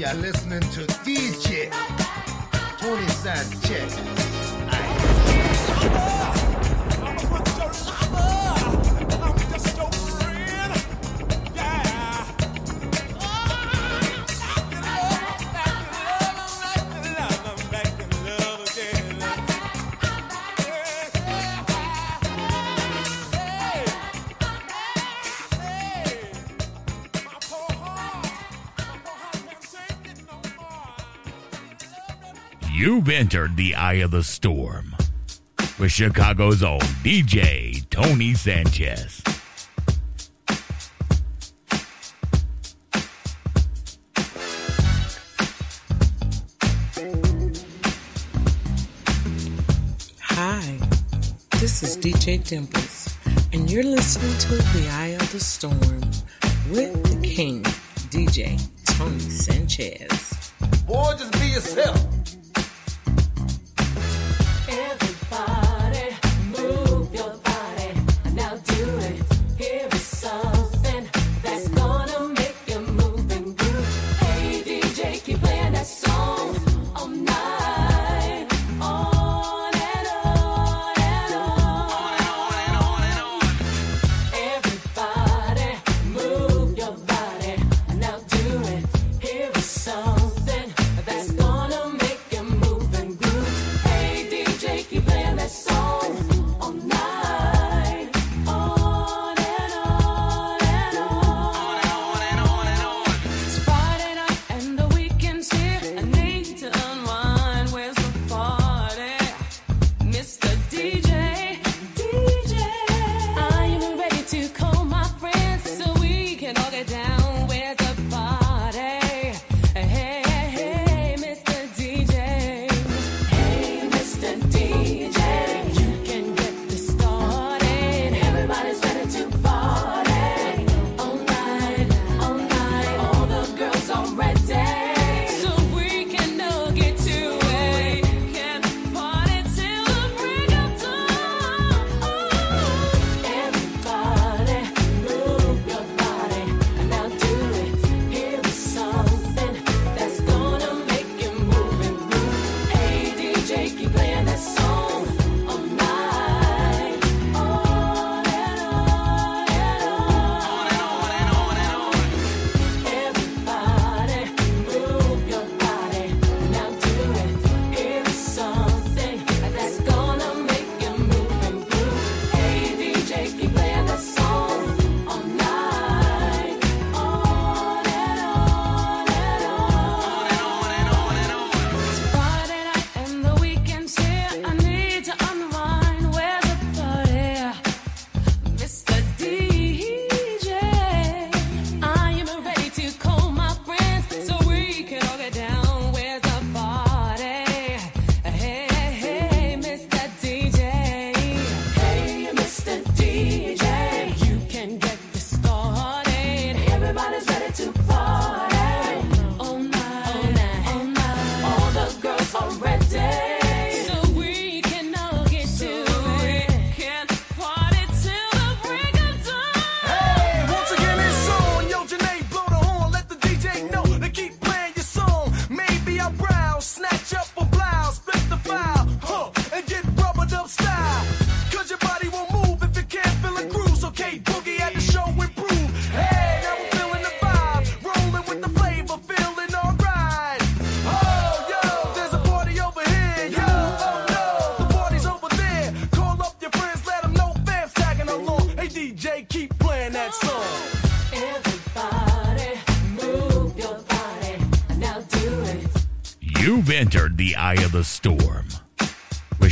You're 0.04 0.12
listening 0.20 0.60
to 0.60 0.80
DJ 1.02 1.70
Tony 2.78 3.08
Sanchez. 3.08 4.23
Entered 33.34 33.56
the 33.56 33.74
eye 33.74 33.94
of 33.94 34.12
the 34.12 34.22
storm 34.22 34.94
with 35.80 35.90
Chicago's 35.90 36.62
own 36.62 36.78
DJ 37.02 37.84
Tony 37.90 38.32
Sanchez. 38.32 39.20
Hi, 50.20 50.78
this 51.58 51.82
is 51.82 51.96
DJ 51.96 52.38
Dimples, 52.38 53.16
and 53.52 53.68
you're 53.68 53.82
listening 53.82 54.38
to 54.38 54.54
The 54.78 54.88
Eye 54.92 55.16
of 55.20 55.32
the 55.32 55.40
Storm 55.40 56.00
with 56.70 57.02
the 57.02 57.20
King, 57.26 57.64
DJ 58.10 58.60
Tony 58.84 59.18
Sanchez. 59.18 60.52
Boy, 60.86 61.16
just 61.18 61.32
be 61.32 61.48
yourself. 61.48 62.13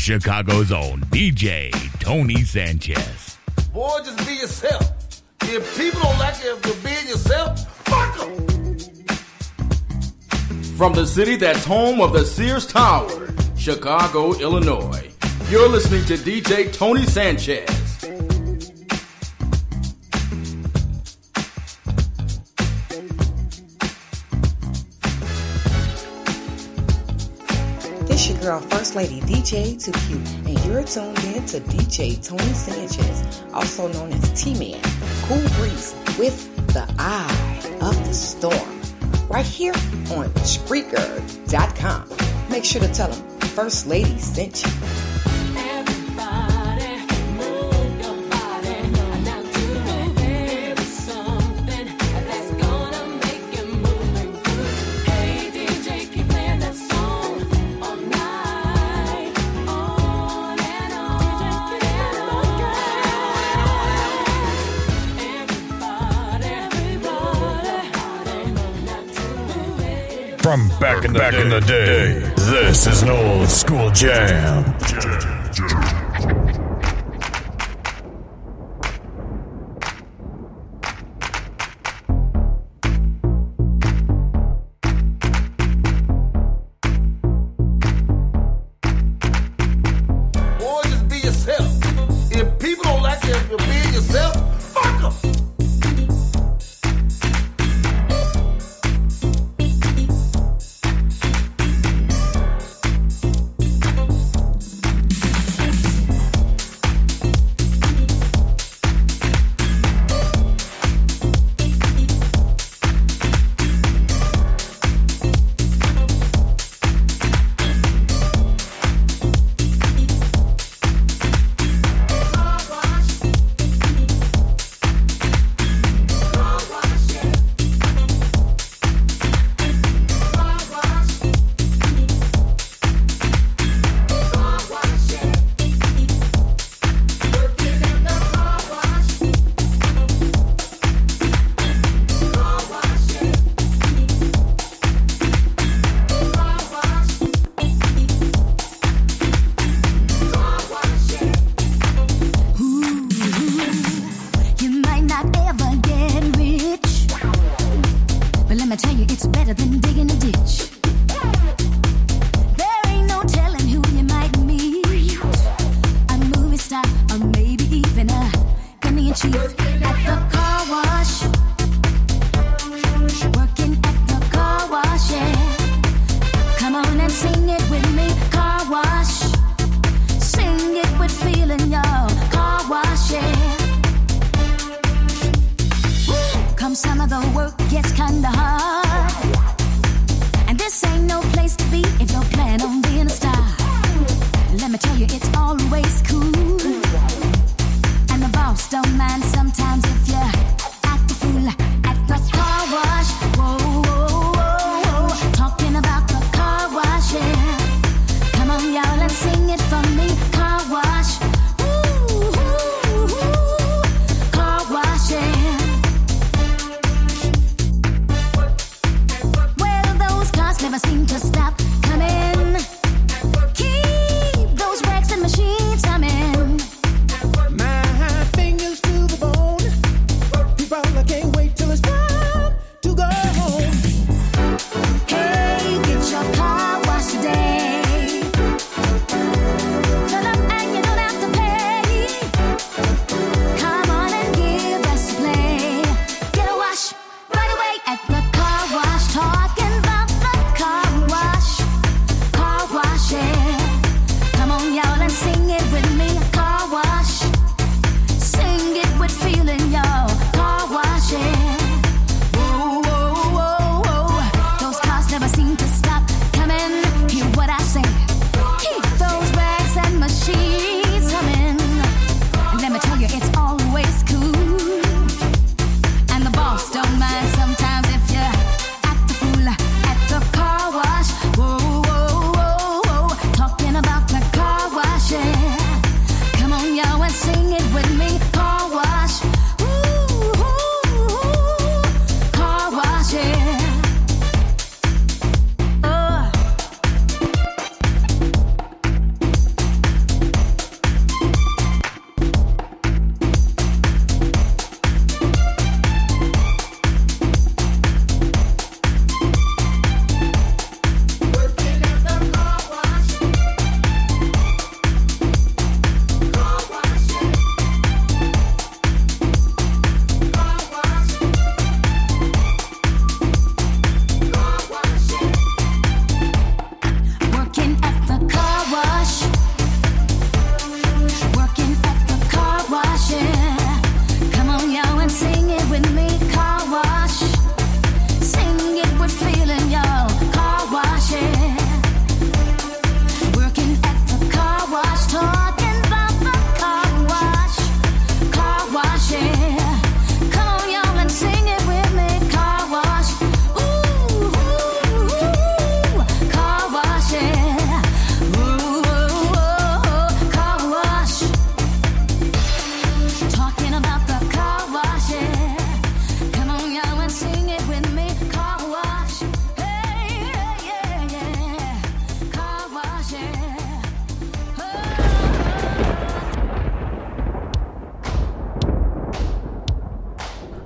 Chicago's 0.02 0.72
own 0.72 1.00
DJ 1.12 1.70
Tony 2.00 2.42
Sanchez. 2.42 3.38
Boy, 3.72 4.00
just 4.04 4.26
be 4.26 4.34
yourself. 4.34 4.82
If 5.42 5.78
people 5.78 6.00
don't 6.00 6.18
like 6.18 6.42
you 6.42 6.56
for 6.56 6.74
being 6.84 7.06
yourself, 7.06 7.64
fuck 7.84 8.18
them. 8.18 8.78
From 10.76 10.92
the 10.92 11.06
city 11.06 11.36
that's 11.36 11.64
home 11.64 12.00
of 12.00 12.12
the 12.12 12.24
Sears 12.24 12.66
Tower, 12.66 13.32
Chicago, 13.56 14.32
Illinois, 14.40 15.08
you're 15.48 15.68
listening 15.68 16.04
to 16.06 16.14
DJ 16.14 16.72
Tony 16.72 17.06
Sanchez. 17.06 17.81
First 28.92 29.10
Lady 29.10 29.20
DJ 29.22 29.74
2Q, 29.74 30.48
and 30.48 30.64
you're 30.66 30.82
tuned 30.82 31.18
in 31.34 31.46
to 31.46 31.60
DJ 31.60 32.22
Tony 32.22 32.42
Sanchez, 32.52 33.42
also 33.54 33.88
known 33.88 34.12
as 34.12 34.42
T-Man, 34.42 34.82
Cool 35.22 35.48
Breeze, 35.56 35.94
with 36.18 36.54
the 36.74 36.86
Eye 36.98 37.62
of 37.80 37.96
the 38.06 38.12
Storm, 38.12 38.82
right 39.30 39.46
here 39.46 39.72
on 40.12 40.28
Spreaker.com. 40.44 42.06
Make 42.50 42.66
sure 42.66 42.82
to 42.82 42.92
tell 42.92 43.08
them 43.08 43.40
First 43.40 43.86
Lady 43.86 44.18
sent 44.18 44.62
you. 44.62 45.01
back, 70.82 71.04
in, 71.04 71.12
the 71.12 71.18
back 71.18 71.34
in 71.34 71.48
the 71.48 71.60
day. 71.60 72.18
This 72.50 72.88
is 72.88 73.02
an 73.02 73.10
old 73.10 73.48
school 73.48 73.90
jam. 73.90 74.64
jam. 74.80 75.31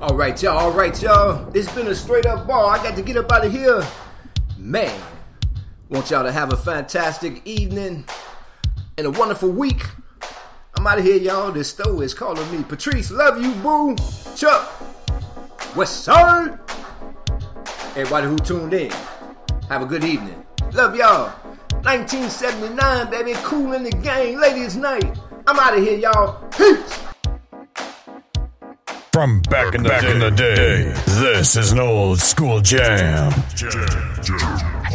All 0.07 0.15
right, 0.15 0.41
y'all. 0.41 0.57
All 0.57 0.71
right, 0.71 1.03
y'all. 1.03 1.51
It's 1.53 1.69
been 1.75 1.89
a 1.89 1.95
straight 1.95 2.27
up 2.27 2.47
ball. 2.47 2.67
I 2.67 2.77
got 2.77 2.95
to 2.95 3.03
get 3.03 3.17
up 3.17 3.33
out 3.33 3.45
of 3.45 3.51
here. 3.51 3.85
Man, 4.57 4.97
want 5.89 6.13
y'all 6.13 6.23
to 6.23 6.31
have 6.31 6.53
a 6.53 6.57
fantastic 6.57 7.45
evening 7.45 8.05
and 8.97 9.09
a 9.09 9.11
wonderful 9.11 9.51
week. 9.51 9.83
I'm 10.77 10.87
out 10.87 10.99
of 10.99 11.05
here, 11.05 11.17
y'all. 11.17 11.51
This 11.51 11.71
stove 11.71 12.05
is 12.05 12.15
calling 12.15 12.49
me. 12.53 12.63
Patrice, 12.63 13.11
love 13.11 13.43
you, 13.43 13.53
boo. 13.55 13.97
Chuck, 14.37 14.71
West 15.75 16.05
Side. 16.05 16.57
Everybody 17.97 18.29
who 18.29 18.37
tuned 18.39 18.75
in, 18.75 18.93
have 19.69 19.83
a 19.83 19.87
good 19.87 20.05
evening. 20.05 20.47
Love 20.73 20.95
y'all. 20.95 21.31
1979, 21.83 23.11
baby. 23.11 23.33
Kool 23.43 23.73
and 23.73 23.85
the 23.85 23.91
Gang. 23.91 24.39
Ladies' 24.39 24.77
night. 24.77 25.19
I'm 25.49 25.59
out 25.59 25.77
of 25.77 25.83
here, 25.83 25.99
y'all. 25.99 26.49
Peace. 26.51 27.06
From 29.17 29.41
back 29.41 29.75
in 29.75 29.83
the 29.83 29.89
back 29.89 30.05
in 30.05 30.19
the 30.19 30.31
day, 30.31 30.93
this 31.07 31.57
is 31.57 31.73
an 31.73 31.81
old 31.81 32.21
school 32.21 32.61
jam. 32.61 33.33
Oh 33.33 34.86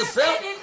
yourself. 0.00 0.59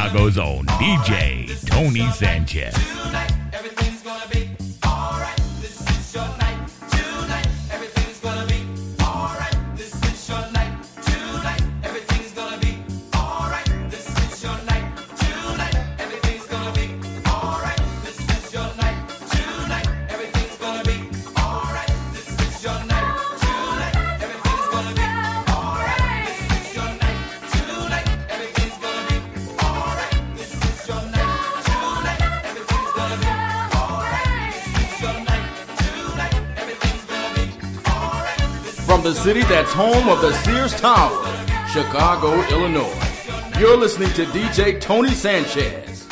Chicago's 0.00 0.38
own 0.38 0.64
DJ, 0.64 1.46
Tony 1.66 2.10
Sanchez. 2.12 3.39
that's 39.50 39.72
home 39.72 40.08
of 40.08 40.20
the 40.20 40.32
Sears 40.44 40.80
Tower, 40.80 41.26
Chicago, 41.66 42.40
Illinois. 42.50 42.86
You're 43.58 43.76
listening 43.76 44.10
to 44.10 44.24
DJ 44.26 44.80
Tony 44.80 45.10
Sanchez. 45.10 46.06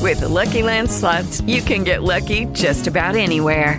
With 0.00 0.18
the 0.18 0.28
Lucky 0.28 0.64
Land 0.64 0.90
slots, 0.90 1.42
you 1.42 1.62
can 1.62 1.84
get 1.84 2.02
lucky 2.02 2.46
just 2.46 2.88
about 2.88 3.14
anywhere. 3.14 3.78